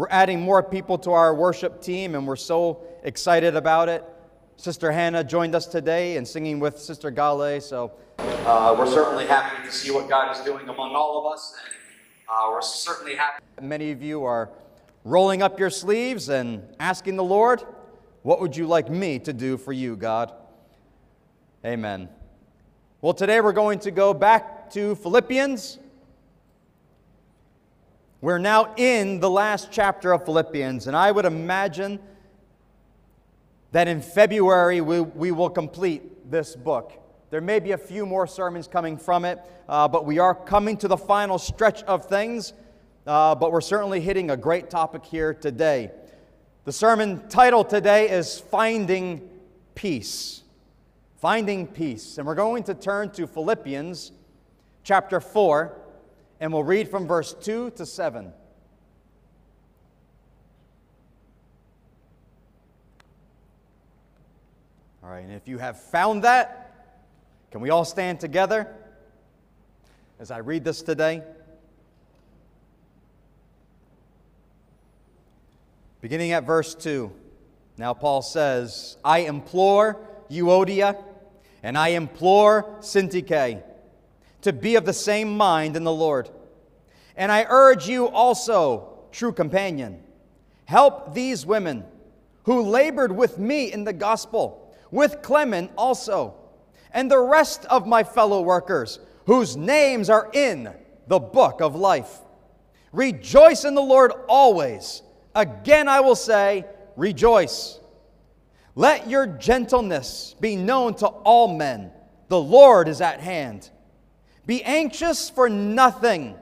We're 0.00 0.08
adding 0.08 0.40
more 0.40 0.62
people 0.62 0.96
to 0.96 1.12
our 1.12 1.34
worship 1.34 1.82
team, 1.82 2.14
and 2.14 2.26
we're 2.26 2.34
so 2.34 2.84
excited 3.02 3.54
about 3.54 3.90
it. 3.90 4.02
Sister 4.56 4.90
Hannah 4.90 5.22
joined 5.22 5.54
us 5.54 5.66
today 5.66 6.16
and 6.16 6.26
singing 6.26 6.58
with 6.58 6.78
Sister 6.78 7.10
Gale, 7.10 7.60
so 7.60 7.92
uh, 8.18 8.74
we're 8.78 8.90
certainly 8.90 9.26
happy 9.26 9.62
to 9.62 9.70
see 9.70 9.90
what 9.90 10.08
God 10.08 10.34
is 10.34 10.42
doing 10.42 10.66
among 10.70 10.94
all 10.94 11.18
of 11.18 11.30
us, 11.34 11.54
and 11.66 11.74
uh, 12.30 12.48
we're 12.50 12.62
certainly 12.62 13.14
happy. 13.14 13.42
Many 13.60 13.90
of 13.90 14.02
you 14.02 14.24
are 14.24 14.48
rolling 15.04 15.42
up 15.42 15.60
your 15.60 15.68
sleeves 15.68 16.30
and 16.30 16.62
asking 16.80 17.16
the 17.16 17.24
Lord, 17.24 17.62
What 18.22 18.40
would 18.40 18.56
you 18.56 18.66
like 18.66 18.88
me 18.88 19.18
to 19.18 19.34
do 19.34 19.58
for 19.58 19.74
you, 19.74 19.96
God? 19.96 20.32
Amen. 21.62 22.08
Well, 23.02 23.12
today 23.12 23.42
we're 23.42 23.52
going 23.52 23.80
to 23.80 23.90
go 23.90 24.14
back 24.14 24.70
to 24.70 24.94
Philippians. 24.94 25.78
We're 28.22 28.38
now 28.38 28.74
in 28.76 29.18
the 29.18 29.30
last 29.30 29.68
chapter 29.70 30.12
of 30.12 30.26
Philippians, 30.26 30.86
and 30.86 30.94
I 30.94 31.10
would 31.10 31.24
imagine 31.24 31.98
that 33.72 33.88
in 33.88 34.02
February 34.02 34.82
we, 34.82 35.00
we 35.00 35.30
will 35.30 35.48
complete 35.48 36.30
this 36.30 36.54
book. 36.54 36.92
There 37.30 37.40
may 37.40 37.60
be 37.60 37.72
a 37.72 37.78
few 37.78 38.04
more 38.04 38.26
sermons 38.26 38.68
coming 38.68 38.98
from 38.98 39.24
it, 39.24 39.38
uh, 39.70 39.88
but 39.88 40.04
we 40.04 40.18
are 40.18 40.34
coming 40.34 40.76
to 40.78 40.88
the 40.88 40.98
final 40.98 41.38
stretch 41.38 41.82
of 41.84 42.04
things. 42.10 42.52
Uh, 43.06 43.34
but 43.34 43.52
we're 43.52 43.62
certainly 43.62 44.02
hitting 44.02 44.30
a 44.30 44.36
great 44.36 44.68
topic 44.68 45.02
here 45.06 45.32
today. 45.32 45.90
The 46.66 46.72
sermon 46.72 47.26
title 47.30 47.64
today 47.64 48.10
is 48.10 48.38
Finding 48.38 49.30
Peace. 49.74 50.42
Finding 51.22 51.66
Peace. 51.66 52.18
And 52.18 52.26
we're 52.26 52.34
going 52.34 52.64
to 52.64 52.74
turn 52.74 53.12
to 53.12 53.26
Philippians 53.26 54.12
chapter 54.84 55.20
4, 55.20 55.74
and 56.40 56.52
we'll 56.52 56.64
read 56.64 56.88
from 56.88 57.06
verse 57.06 57.34
2 57.34 57.70
to 57.76 57.84
7. 57.84 58.32
All 65.02 65.10
right, 65.10 65.20
and 65.20 65.32
if 65.32 65.46
you 65.46 65.58
have 65.58 65.78
found 65.80 66.24
that, 66.24 66.96
can 67.50 67.60
we 67.60 67.68
all 67.70 67.84
stand 67.84 68.20
together 68.20 68.66
as 70.18 70.30
I 70.30 70.38
read 70.38 70.64
this 70.64 70.82
today? 70.82 71.22
Beginning 76.00 76.32
at 76.32 76.44
verse 76.44 76.74
2, 76.74 77.12
now 77.76 77.92
Paul 77.92 78.22
says, 78.22 78.96
I 79.04 79.20
implore 79.20 80.00
Euodia 80.30 81.02
and 81.62 81.76
I 81.76 81.88
implore 81.88 82.78
Syntyche 82.80 83.62
to 84.42 84.52
be 84.52 84.76
of 84.76 84.84
the 84.84 84.92
same 84.92 85.36
mind 85.36 85.76
in 85.76 85.84
the 85.84 85.92
Lord. 85.92 86.30
And 87.16 87.30
I 87.30 87.46
urge 87.48 87.88
you 87.88 88.08
also, 88.08 88.98
true 89.12 89.32
companion, 89.32 90.02
help 90.64 91.14
these 91.14 91.44
women 91.44 91.84
who 92.44 92.62
labored 92.62 93.12
with 93.12 93.38
me 93.38 93.72
in 93.72 93.84
the 93.84 93.92
gospel 93.92 94.74
with 94.90 95.22
Clement 95.22 95.70
also, 95.76 96.34
and 96.92 97.10
the 97.10 97.18
rest 97.18 97.64
of 97.66 97.86
my 97.86 98.02
fellow 98.02 98.42
workers, 98.42 98.98
whose 99.26 99.56
names 99.56 100.10
are 100.10 100.30
in 100.32 100.72
the 101.06 101.20
book 101.20 101.60
of 101.60 101.76
life. 101.76 102.18
Rejoice 102.92 103.64
in 103.64 103.74
the 103.74 103.82
Lord 103.82 104.12
always. 104.28 105.02
Again, 105.34 105.86
I 105.88 106.00
will 106.00 106.16
say, 106.16 106.64
rejoice. 106.96 107.78
Let 108.74 109.08
your 109.08 109.26
gentleness 109.26 110.34
be 110.40 110.56
known 110.56 110.94
to 110.94 111.06
all 111.06 111.56
men. 111.56 111.92
The 112.28 112.40
Lord 112.40 112.88
is 112.88 113.00
at 113.00 113.20
hand. 113.20 113.70
Be 114.50 114.64
anxious 114.64 115.30
for 115.30 115.48
nothing, 115.48 116.34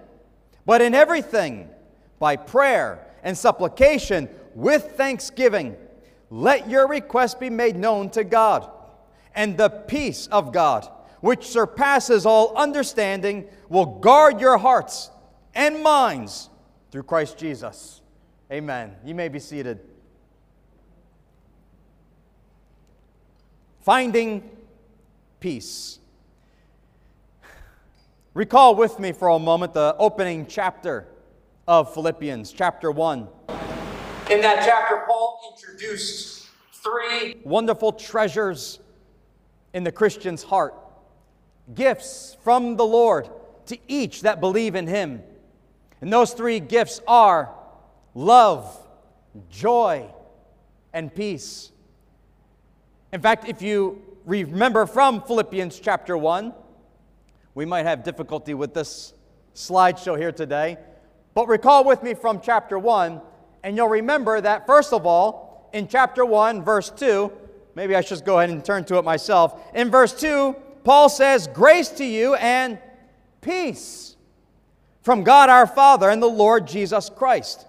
but 0.64 0.80
in 0.80 0.94
everything, 0.94 1.68
by 2.18 2.36
prayer 2.36 3.06
and 3.22 3.36
supplication, 3.36 4.30
with 4.54 4.92
thanksgiving 4.92 5.76
let 6.30 6.70
your 6.70 6.88
request 6.88 7.38
be 7.38 7.50
made 7.50 7.76
known 7.76 8.08
to 8.12 8.24
God. 8.24 8.70
And 9.34 9.58
the 9.58 9.68
peace 9.68 10.26
of 10.28 10.54
God, 10.54 10.88
which 11.20 11.48
surpasses 11.48 12.24
all 12.24 12.56
understanding, 12.56 13.46
will 13.68 13.84
guard 13.84 14.40
your 14.40 14.56
hearts 14.56 15.10
and 15.54 15.82
minds 15.82 16.48
through 16.90 17.02
Christ 17.02 17.36
Jesus. 17.36 18.00
Amen. 18.50 18.96
You 19.04 19.14
may 19.14 19.28
be 19.28 19.38
seated. 19.38 19.80
Finding 23.80 24.48
peace. 25.40 25.98
Recall 28.38 28.76
with 28.76 29.00
me 29.00 29.10
for 29.10 29.26
a 29.26 29.38
moment 29.40 29.74
the 29.74 29.96
opening 29.98 30.46
chapter 30.46 31.08
of 31.66 31.92
Philippians, 31.92 32.52
chapter 32.52 32.92
1. 32.92 33.26
In 34.30 34.40
that 34.42 34.64
chapter, 34.64 35.02
Paul 35.08 35.40
introduced 35.50 36.46
three 36.72 37.34
wonderful 37.42 37.90
treasures 37.90 38.78
in 39.74 39.82
the 39.82 39.90
Christian's 39.90 40.44
heart 40.44 40.76
gifts 41.74 42.36
from 42.44 42.76
the 42.76 42.86
Lord 42.86 43.28
to 43.66 43.76
each 43.88 44.22
that 44.22 44.40
believe 44.40 44.76
in 44.76 44.86
him. 44.86 45.20
And 46.00 46.12
those 46.12 46.32
three 46.32 46.60
gifts 46.60 47.00
are 47.08 47.52
love, 48.14 48.72
joy, 49.50 50.08
and 50.92 51.12
peace. 51.12 51.72
In 53.12 53.20
fact, 53.20 53.48
if 53.48 53.62
you 53.62 54.00
remember 54.24 54.86
from 54.86 55.22
Philippians 55.22 55.80
chapter 55.80 56.16
1, 56.16 56.54
we 57.58 57.64
might 57.64 57.86
have 57.86 58.04
difficulty 58.04 58.54
with 58.54 58.72
this 58.72 59.12
slideshow 59.52 60.16
here 60.16 60.30
today, 60.30 60.76
but 61.34 61.48
recall 61.48 61.82
with 61.82 62.04
me 62.04 62.14
from 62.14 62.40
chapter 62.40 62.78
1 62.78 63.20
and 63.64 63.76
you'll 63.76 63.88
remember 63.88 64.40
that, 64.40 64.64
first 64.64 64.92
of 64.92 65.04
all, 65.04 65.68
in 65.72 65.88
chapter 65.88 66.24
1, 66.24 66.64
verse 66.64 66.88
2, 66.90 67.32
maybe 67.74 67.96
I 67.96 68.00
should 68.00 68.10
just 68.10 68.24
go 68.24 68.38
ahead 68.38 68.50
and 68.50 68.64
turn 68.64 68.84
to 68.84 68.98
it 68.98 69.04
myself. 69.04 69.60
In 69.74 69.90
verse 69.90 70.12
2, 70.20 70.54
Paul 70.84 71.08
says, 71.08 71.48
Grace 71.48 71.88
to 71.88 72.04
you 72.04 72.36
and 72.36 72.78
peace 73.40 74.14
from 75.02 75.24
God 75.24 75.50
our 75.50 75.66
Father 75.66 76.10
and 76.10 76.22
the 76.22 76.26
Lord 76.28 76.64
Jesus 76.64 77.10
Christ. 77.10 77.66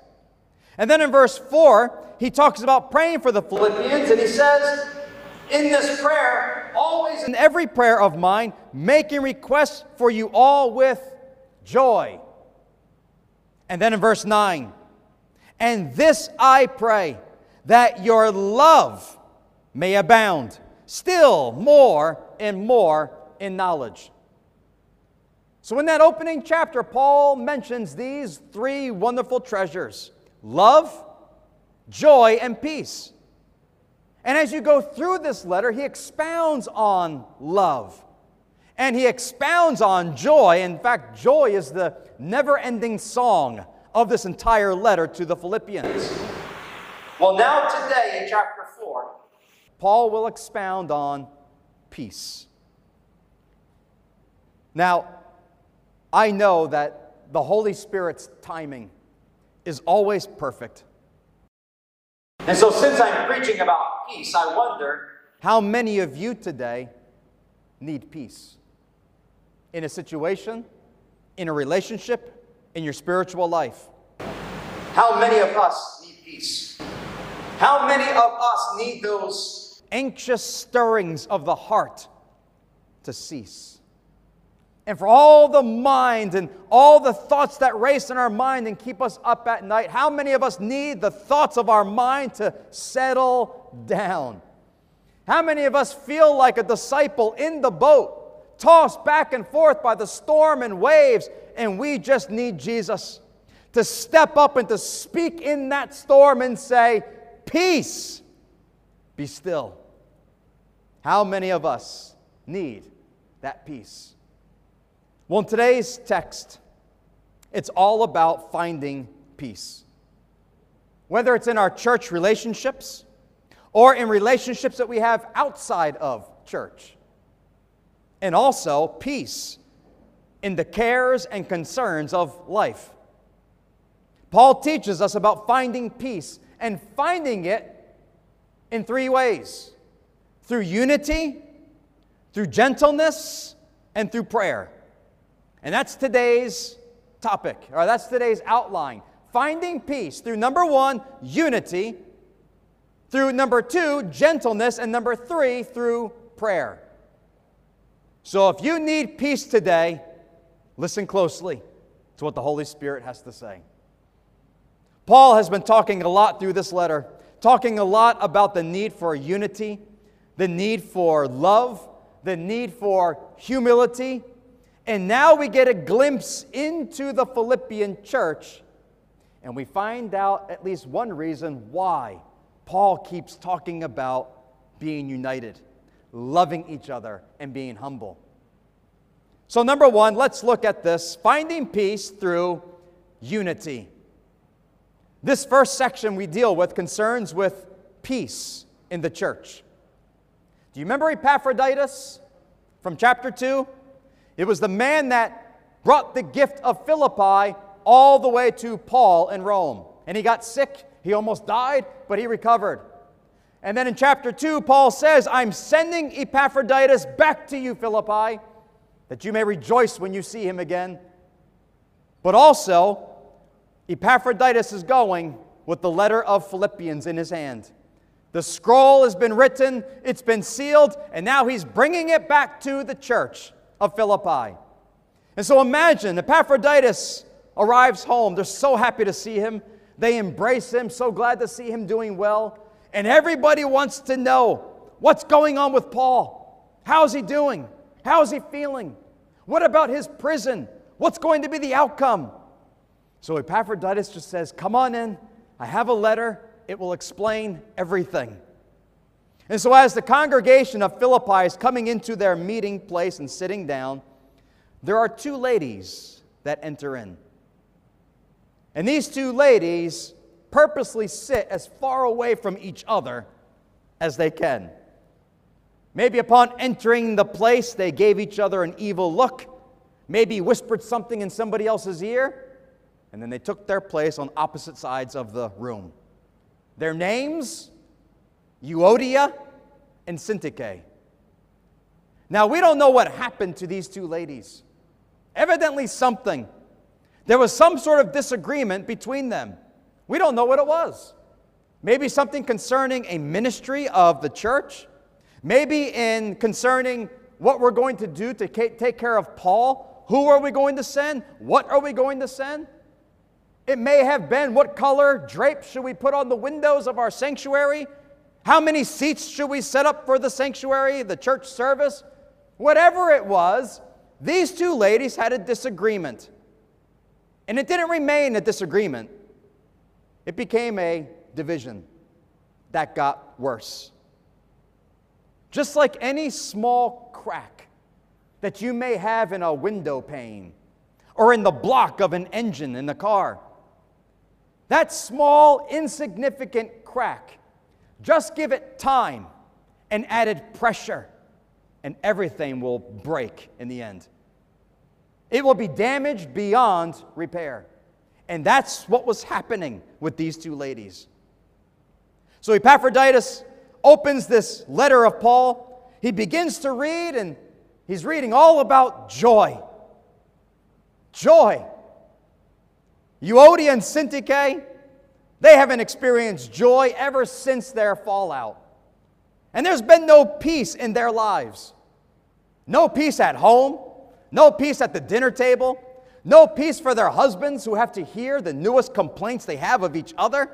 And 0.78 0.88
then 0.88 1.02
in 1.02 1.12
verse 1.12 1.40
4, 1.40 2.16
he 2.20 2.30
talks 2.30 2.62
about 2.62 2.92
praying 2.92 3.22
for 3.22 3.32
the 3.32 3.42
Philippians, 3.42 4.12
and 4.12 4.20
he 4.20 4.28
says, 4.28 4.88
In 5.50 5.64
this 5.64 6.00
prayer, 6.00 6.59
always 6.80 7.24
in 7.24 7.36
every 7.36 7.68
prayer 7.68 8.02
of 8.02 8.18
mine, 8.18 8.54
making 8.74 9.22
requests 9.22 9.84
for 9.98 10.10
you 10.10 10.30
all 10.34 10.74
with 10.74 11.02
joy. 11.64 12.20
And 13.68 13.82
then 13.82 13.94
in 13.94 14.00
verse 14.00 14.26
9, 14.26 14.74
and 15.60 15.94
this 15.96 16.30
I 16.40 16.66
pray, 16.66 17.20
that 17.66 18.04
your 18.04 18.32
love 18.32 19.18
may 19.74 19.96
abound 19.96 20.58
still 20.86 21.52
more 21.52 22.24
and 22.40 22.66
more 22.66 23.12
in 23.40 23.56
knowledge. 23.56 24.12
So, 25.62 25.78
in 25.78 25.86
that 25.86 26.02
opening 26.02 26.42
chapter, 26.42 26.82
Paul 26.82 27.36
mentions 27.36 27.96
these 27.96 28.42
three 28.52 28.90
wonderful 28.90 29.40
treasures 29.40 30.12
love, 30.42 30.92
joy, 31.90 32.40
and 32.42 32.60
peace. 32.60 33.14
And 34.24 34.38
as 34.38 34.52
you 34.52 34.62
go 34.62 34.82
through 34.82 35.20
this 35.20 35.46
letter, 35.46 35.72
he 35.72 35.84
expounds 35.84 36.68
on 36.68 37.26
love 37.40 38.04
and 38.80 38.96
he 38.96 39.06
expounds 39.06 39.82
on 39.82 40.16
joy. 40.16 40.62
In 40.62 40.80
fact, 40.80 41.20
joy 41.20 41.52
is 41.52 41.72
the 41.72 41.96
never 42.18 42.58
ending 42.58 42.98
song 42.98 43.66
of 43.94 44.10
this 44.10 44.26
entire 44.26 44.74
letter 44.74 45.06
to 45.06 45.26
the 45.26 45.36
Philippians. 45.36 46.18
Well, 47.20 47.38
now, 47.38 47.68
today 47.68 48.22
in 48.22 48.30
chapter 48.30 48.64
4, 48.80 49.12
Paul 49.80 50.10
will 50.10 50.28
expound 50.28 50.92
on 50.92 51.28
peace. 51.90 52.48
Now, 54.74 55.10
I 56.14 56.32
know 56.32 56.68
that 56.68 57.18
the 57.34 57.44
Holy 57.44 57.74
Spirit's 57.74 58.30
timing 58.42 58.90
is 59.66 59.82
always 59.86 60.26
perfect. 60.26 60.86
And 62.40 62.58
so, 62.58 62.72
since 62.72 63.02
I'm 63.02 63.28
preaching 63.28 63.60
about 63.60 63.99
peace, 64.10 64.34
I 64.36 64.56
wonder 64.56 65.08
how 65.40 65.62
many 65.62 66.00
of 66.00 66.18
you 66.18 66.34
today 66.34 66.90
need 67.80 68.12
peace 68.12 68.58
in 69.74 69.84
a 69.84 69.90
situation, 69.90 70.66
in 71.38 71.48
a 71.48 71.54
relationship, 71.54 72.46
in 72.76 72.84
your 72.84 72.94
spiritual 72.94 73.48
life. 73.48 73.88
How 74.94 75.20
many 75.20 75.40
of 75.40 75.56
us 75.56 76.04
need 76.06 76.18
peace? 76.26 76.78
How 77.58 77.88
many 77.88 78.10
of 78.10 78.38
us 78.42 78.76
need 78.78 79.02
those 79.04 79.82
anxious 79.92 80.44
stirrings 80.44 81.26
of 81.28 81.46
the 81.46 81.56
heart 81.56 82.08
to 83.04 83.14
cease? 83.14 83.80
And 84.88 84.98
for 84.98 85.08
all 85.08 85.48
the 85.48 85.62
mind 85.62 86.34
and 86.34 86.50
all 86.72 87.00
the 87.00 87.14
thoughts 87.14 87.58
that 87.58 87.80
race 87.80 88.10
in 88.10 88.18
our 88.18 88.30
mind 88.30 88.68
and 88.68 88.78
keep 88.78 89.04
us 89.04 89.20
up 89.24 89.48
at 89.48 89.64
night, 89.64 89.92
how 89.92 90.10
many 90.10 90.32
of 90.32 90.42
us 90.42 90.60
need 90.60 91.00
the 91.00 91.12
thoughts 91.12 91.58
of 91.58 91.70
our 91.70 91.86
mind 91.86 92.34
to 92.36 92.56
settle 92.72 93.59
down? 93.86 94.42
How 95.28 95.42
many 95.42 95.66
of 95.66 95.76
us 95.76 95.94
feel 95.94 96.36
like 96.36 96.58
a 96.58 96.64
disciple 96.64 97.34
in 97.34 97.62
the 97.62 97.72
boat, 97.72 98.58
tossed 98.60 99.04
back 99.06 99.34
and 99.34 99.48
forth 99.48 99.82
by 99.82 99.96
the 99.96 100.06
storm 100.06 100.62
and 100.62 100.80
waves, 100.80 101.30
and 101.56 101.80
we 101.80 101.98
just 101.98 102.30
need 102.30 102.58
Jesus. 102.58 103.22
to 103.72 103.84
step 103.84 104.36
up 104.36 104.58
and 104.58 104.68
to 104.68 104.78
speak 104.80 105.42
in 105.42 105.70
that 105.70 105.94
storm 105.94 106.42
and 106.42 106.58
say, 106.58 107.04
Peace, 107.46 108.22
be 109.16 109.28
still. 109.28 109.78
How 111.02 111.24
many 111.24 111.52
of 111.52 111.66
us 111.66 112.16
need 112.48 112.84
that 113.42 113.66
peace? 113.66 114.16
Well, 115.28 115.42
in 115.42 115.46
today's 115.46 116.00
text, 116.00 116.60
it's 117.52 117.70
all 117.70 118.02
about 118.04 118.52
finding 118.52 119.08
peace. 119.38 119.84
Whether 121.08 121.36
it's 121.36 121.48
in 121.48 121.58
our 121.58 121.70
church 121.70 122.12
relationships 122.12 123.06
or 123.74 123.94
in 123.96 124.10
relationships 124.10 124.78
that 124.78 124.90
we 124.90 124.98
have 124.98 125.28
outside 125.36 125.96
of 125.98 126.30
church. 126.46 126.96
And 128.22 128.36
also 128.36 128.88
peace 128.88 129.58
in 130.42 130.56
the 130.56 130.66
cares 130.66 131.26
and 131.26 131.48
concerns 131.48 132.14
of 132.14 132.48
life. 132.48 132.92
Paul 134.32 134.60
teaches 134.60 135.02
us 135.02 135.16
about 135.16 135.48
finding 135.48 135.90
peace 135.90 136.40
and 136.60 136.80
finding 136.96 137.46
it 137.46 137.76
in 138.72 138.84
three 138.84 139.10
ways 139.10 139.72
through 140.44 140.62
unity, 140.62 141.38
through 142.34 142.48
gentleness, 142.48 143.56
and 143.96 144.12
through 144.12 144.24
prayer. 144.24 144.70
And 145.64 145.74
that's 145.74 145.96
today's 145.96 146.78
topic, 147.22 147.58
or 147.72 147.86
that's 147.86 148.08
today's 148.08 148.42
outline. 148.46 149.02
Finding 149.34 149.80
peace 149.80 150.22
through 150.22 150.38
number 150.38 150.66
one, 150.66 151.02
unity, 151.22 151.96
through 153.10 153.34
number 153.34 153.62
two, 153.62 154.04
gentleness, 154.04 154.78
and 154.78 154.92
number 154.92 155.16
three, 155.16 155.64
through 155.64 156.12
prayer. 156.38 156.82
So 158.24 158.50
if 158.50 158.64
you 158.64 158.80
need 158.80 159.18
peace 159.18 159.46
today, 159.46 160.02
listen 160.78 161.08
closely 161.08 161.62
to 162.18 162.26
what 162.26 162.36
the 162.36 162.42
Holy 162.42 162.66
Spirit 162.66 163.04
has 163.04 163.22
to 163.24 163.32
say. 163.32 163.62
Paul 165.06 165.36
has 165.36 165.50
been 165.50 165.64
talking 165.64 166.04
a 166.04 166.08
lot 166.10 166.40
through 166.40 166.54
this 166.54 166.72
letter, 166.72 167.08
talking 167.42 167.80
a 167.80 167.84
lot 167.84 168.18
about 168.22 168.54
the 168.54 168.62
need 168.62 168.94
for 168.94 169.16
unity, 169.16 169.80
the 170.38 170.48
need 170.48 170.84
for 170.84 171.28
love, 171.28 171.88
the 172.24 172.38
need 172.38 172.74
for 172.74 173.20
humility. 173.38 174.22
And 174.86 175.08
now 175.08 175.34
we 175.34 175.48
get 175.48 175.68
a 175.68 175.74
glimpse 175.74 176.46
into 176.54 177.12
the 177.12 177.26
Philippian 177.26 178.04
church, 178.04 178.62
and 179.42 179.56
we 179.56 179.66
find 179.66 180.14
out 180.14 180.52
at 180.52 180.64
least 180.64 180.86
one 180.86 181.12
reason 181.12 181.72
why 181.72 182.20
Paul 182.70 183.00
keeps 183.00 183.36
talking 183.36 183.84
about 183.84 184.30
being 184.78 185.10
united, 185.10 185.60
loving 186.12 186.70
each 186.70 186.92
other, 186.92 187.24
and 187.40 187.52
being 187.52 187.76
humble. 187.76 188.20
So, 189.48 189.64
number 189.64 189.90
one, 189.90 190.14
let's 190.14 190.44
look 190.44 190.64
at 190.64 190.84
this 190.84 191.16
finding 191.16 191.66
peace 191.66 192.12
through 192.12 192.62
unity. 193.22 193.88
This 195.24 195.46
first 195.46 195.80
section 195.80 196.16
we 196.16 196.28
deal 196.28 196.56
with 196.56 196.76
concerns 196.76 197.34
with 197.34 197.66
peace 198.04 198.66
in 198.92 199.02
the 199.02 199.10
church. 199.10 199.64
Do 200.72 200.80
you 200.80 200.86
remember 200.86 201.10
Epaphroditus 201.10 202.20
from 202.84 202.98
chapter 202.98 203.32
2? 203.32 203.68
It 204.38 204.46
was 204.46 204.60
the 204.60 204.68
man 204.68 205.10
that 205.10 205.84
brought 205.84 206.14
the 206.14 206.22
gift 206.22 206.60
of 206.60 206.86
Philippi 206.86 207.58
all 207.84 208.20
the 208.20 208.30
way 208.30 208.52
to 208.52 208.78
Paul 208.78 209.30
in 209.30 209.42
Rome. 209.42 209.86
And 210.06 210.16
he 210.16 210.22
got 210.22 210.46
sick, 210.46 210.86
he 211.02 211.14
almost 211.14 211.48
died, 211.48 211.86
but 212.08 212.20
he 212.20 212.28
recovered. 212.28 212.82
And 213.62 213.76
then 213.76 213.88
in 213.88 213.96
chapter 213.96 214.32
2, 214.32 214.62
Paul 214.62 214.92
says, 214.92 215.28
I'm 215.30 215.52
sending 215.52 216.12
Epaphroditus 216.14 217.06
back 217.18 217.48
to 217.50 217.58
you, 217.58 217.76
Philippi, 217.76 218.40
that 219.10 219.26
you 219.26 219.34
may 219.34 219.44
rejoice 219.44 220.00
when 220.00 220.14
you 220.14 220.22
see 220.22 220.48
him 220.48 220.60
again. 220.60 221.00
But 222.24 222.36
also, 222.36 223.10
Epaphroditus 223.90 224.72
is 224.72 224.84
going 224.84 225.38
with 225.66 225.82
the 225.82 225.92
letter 225.92 226.24
of 226.24 226.50
Philippians 226.50 227.06
in 227.08 227.18
his 227.18 227.30
hand. 227.30 227.72
The 228.32 228.44
scroll 228.44 229.04
has 229.04 229.16
been 229.16 229.34
written, 229.34 229.84
it's 230.06 230.22
been 230.22 230.44
sealed, 230.44 230.96
and 231.12 231.26
now 231.26 231.48
he's 231.48 231.66
bringing 231.66 232.10
it 232.10 232.30
back 232.30 232.62
to 232.62 232.84
the 232.84 232.94
church 232.94 233.52
of 233.82 233.96
Philippi. 233.96 234.56
And 235.36 235.46
so 235.46 235.62
imagine 235.62 236.18
Epaphroditus 236.20 237.26
arrives 237.58 238.04
home. 238.04 238.36
They're 238.36 238.44
so 238.44 238.76
happy 238.76 239.04
to 239.06 239.14
see 239.14 239.36
him. 239.36 239.62
They 240.00 240.18
embrace 240.18 240.74
him, 240.74 240.90
so 240.90 241.12
glad 241.12 241.40
to 241.42 241.48
see 241.48 241.70
him 241.70 241.86
doing 241.86 242.18
well. 242.18 242.66
And 242.94 243.06
everybody 243.06 243.66
wants 243.66 244.00
to 244.02 244.18
know 244.18 244.90
what's 245.00 245.26
going 245.26 245.58
on 245.58 245.74
with 245.74 245.92
Paul. 245.92 246.66
How's 246.84 247.14
he 247.14 247.22
doing? 247.22 247.68
How's 248.04 248.32
he 248.32 248.40
feeling? 248.40 248.96
What 249.46 249.64
about 249.64 249.90
his 249.90 250.08
prison? 250.08 250.68
What's 250.98 251.18
going 251.18 251.42
to 251.44 251.50
be 251.50 251.58
the 251.58 251.74
outcome? 251.74 252.32
So 253.22 253.38
Epaphroditus 253.38 254.10
just 254.10 254.30
says, 254.30 254.54
Come 254.54 254.74
on 254.74 254.96
in. 254.96 255.18
I 255.60 255.66
have 255.66 255.90
a 255.90 255.94
letter. 255.94 256.50
It 256.68 256.80
will 256.80 256.94
explain 256.94 257.62
everything. 257.78 258.38
And 259.50 259.60
so, 259.60 259.74
as 259.74 259.96
the 259.96 260.02
congregation 260.02 260.84
of 260.84 261.00
Philippi 261.00 261.46
is 261.46 261.58
coming 261.58 261.88
into 261.88 262.16
their 262.16 262.36
meeting 262.36 262.80
place 262.80 263.18
and 263.20 263.30
sitting 263.30 263.66
down, 263.66 264.04
there 264.84 264.98
are 264.98 265.10
two 265.10 265.36
ladies 265.36 266.22
that 266.44 266.60
enter 266.62 266.96
in. 266.96 267.18
And 268.76 268.88
these 268.88 269.08
two 269.08 269.32
ladies 269.32 270.14
purposely 270.52 271.08
sit 271.08 271.48
as 271.50 271.68
far 271.80 272.04
away 272.04 272.36
from 272.36 272.58
each 272.60 272.84
other 272.88 273.26
as 274.00 274.18
they 274.18 274.32
can. 274.32 274.70
Maybe 275.94 276.20
upon 276.20 276.60
entering 276.60 277.16
the 277.16 277.26
place, 277.26 277.74
they 277.74 277.92
gave 277.92 278.20
each 278.20 278.40
other 278.40 278.64
an 278.64 278.76
evil 278.78 279.14
look, 279.14 279.46
maybe 280.08 280.40
whispered 280.40 280.82
something 280.84 281.22
in 281.22 281.30
somebody 281.30 281.68
else's 281.68 282.02
ear 282.04 282.46
and 283.12 283.22
then 283.22 283.30
they 283.30 283.40
took 283.40 283.66
their 283.66 283.82
place 283.82 284.20
on 284.20 284.30
opposite 284.38 284.78
sides 284.78 285.16
of 285.16 285.34
the 285.34 285.50
room. 285.58 285.92
Their 286.78 286.94
names, 286.94 287.72
Euodia 288.64 289.34
and 290.08 290.18
Syntyche. 290.18 290.82
Now, 292.30 292.46
we 292.46 292.60
don't 292.60 292.78
know 292.78 292.92
what 292.92 293.12
happened 293.12 293.58
to 293.58 293.68
these 293.68 293.88
two 293.88 294.06
ladies. 294.06 294.64
Evidently, 295.36 295.88
something. 295.88 296.48
There 297.26 297.38
was 297.38 297.56
some 297.56 297.78
sort 297.78 298.00
of 298.00 298.12
disagreement 298.12 298.88
between 298.88 299.30
them. 299.30 299.56
We 300.08 300.18
don't 300.18 300.36
know 300.36 300.46
what 300.46 300.60
it 300.60 300.66
was. 300.66 301.14
Maybe 301.84 302.10
something 302.10 302.44
concerning 302.44 303.06
a 303.08 303.18
ministry 303.18 303.88
of 303.90 304.22
the 304.22 304.30
church. 304.30 304.88
Maybe 305.44 305.90
in 305.94 306.36
concerning 306.36 307.10
what 307.38 307.60
we're 307.60 307.72
going 307.72 307.98
to 307.98 308.08
do 308.08 308.34
to 308.34 308.48
take 308.48 308.98
care 308.98 309.18
of 309.18 309.36
Paul. 309.36 310.04
Who 310.08 310.28
are 310.28 310.40
we 310.40 310.52
going 310.52 310.76
to 310.76 310.84
send? 310.84 311.24
What 311.38 311.70
are 311.70 311.80
we 311.80 311.94
going 311.94 312.20
to 312.20 312.28
send? 312.28 312.68
It 313.68 313.78
may 313.78 314.04
have 314.04 314.30
been 314.30 314.56
what 314.56 314.76
color 314.76 315.26
drapes 315.30 315.70
should 315.70 315.84
we 315.84 315.94
put 315.94 316.16
on 316.16 316.28
the 316.28 316.36
windows 316.36 316.88
of 316.88 316.98
our 316.98 317.12
sanctuary? 317.12 317.86
How 318.44 318.60
many 318.60 318.84
seats 318.84 319.28
should 319.28 319.48
we 319.48 319.62
set 319.62 319.86
up 319.86 320.08
for 320.08 320.18
the 320.18 320.30
sanctuary, 320.30 321.04
the 321.04 321.16
church 321.16 321.46
service? 321.46 322.04
Whatever 322.58 323.12
it 323.12 323.24
was, 323.24 323.80
these 324.20 324.52
two 324.52 324.74
ladies 324.74 325.16
had 325.16 325.34
a 325.34 325.38
disagreement. 325.38 326.30
And 327.50 327.60
it 327.60 327.68
didn't 327.68 327.90
remain 327.90 328.38
a 328.38 328.42
disagreement, 328.42 329.10
it 330.26 330.38
became 330.38 330.80
a 330.80 331.06
division 331.36 331.84
that 332.72 332.96
got 332.96 333.38
worse. 333.38 333.92
Just 335.52 335.76
like 335.76 335.98
any 336.00 336.30
small 336.30 337.10
crack 337.12 337.68
that 338.40 338.62
you 338.62 338.72
may 338.72 338.96
have 338.96 339.34
in 339.34 339.44
a 339.44 339.54
window 339.54 340.00
pane 340.00 340.54
or 341.16 341.34
in 341.34 341.44
the 341.44 341.52
block 341.52 342.00
of 342.00 342.14
an 342.14 342.28
engine 342.28 342.78
in 342.78 342.86
the 342.86 342.96
car 342.96 343.40
that 344.70 344.94
small, 344.94 345.68
insignificant 345.70 346.86
crack, 346.86 347.40
just 348.02 348.36
give 348.36 348.52
it 348.52 348.78
time 348.80 349.26
and 349.90 350.06
added 350.10 350.54
pressure, 350.54 351.10
and 351.84 351.96
everything 352.04 352.62
will 352.62 352.78
break 352.78 353.50
in 353.58 353.68
the 353.68 353.82
end. 353.82 354.08
It 355.30 355.44
will 355.44 355.54
be 355.54 355.68
damaged 355.68 356.34
beyond 356.34 356.96
repair. 357.16 357.66
And 358.28 358.46
that's 358.46 358.88
what 358.88 359.06
was 359.06 359.24
happening 359.24 359.82
with 360.00 360.18
these 360.18 360.38
two 360.38 360.56
ladies. 360.56 361.08
So 362.42 362.54
Epaphroditus 362.54 363.44
opens 363.84 364.28
this 364.28 364.64
letter 364.68 365.06
of 365.06 365.20
Paul. 365.20 365.92
He 366.02 366.12
begins 366.12 366.60
to 366.60 366.72
read, 366.72 367.16
and 367.16 367.36
he's 367.88 368.06
reading 368.06 368.34
all 368.34 368.60
about 368.60 369.10
joy. 369.10 369.60
Joy. 371.12 371.66
Euodia 373.22 373.74
and 373.74 373.82
Syntyche, 373.82 374.64
they 375.42 375.56
haven't 375.56 375.80
experienced 375.80 376.54
joy 376.54 376.94
ever 376.96 377.26
since 377.26 377.72
their 377.72 377.96
fallout. 377.96 378.62
And 379.54 379.66
there's 379.66 379.82
been 379.82 380.06
no 380.06 380.26
peace 380.26 380.76
in 380.76 380.94
their 380.94 381.12
lives. 381.12 381.74
No 382.68 382.88
peace 382.88 383.20
at 383.20 383.36
home, 383.36 383.80
no 384.32 384.52
peace 384.52 384.82
at 384.82 384.94
the 384.94 385.00
dinner 385.00 385.32
table, 385.32 385.82
no 386.24 386.48
peace 386.48 386.80
for 386.80 386.94
their 386.94 387.10
husbands 387.10 387.66
who 387.66 387.76
have 387.76 387.92
to 387.94 388.04
hear 388.04 388.42
the 388.42 388.54
newest 388.54 388.94
complaints 388.94 389.46
they 389.46 389.56
have 389.56 389.84
of 389.84 389.96
each 389.96 390.14
other. 390.18 390.50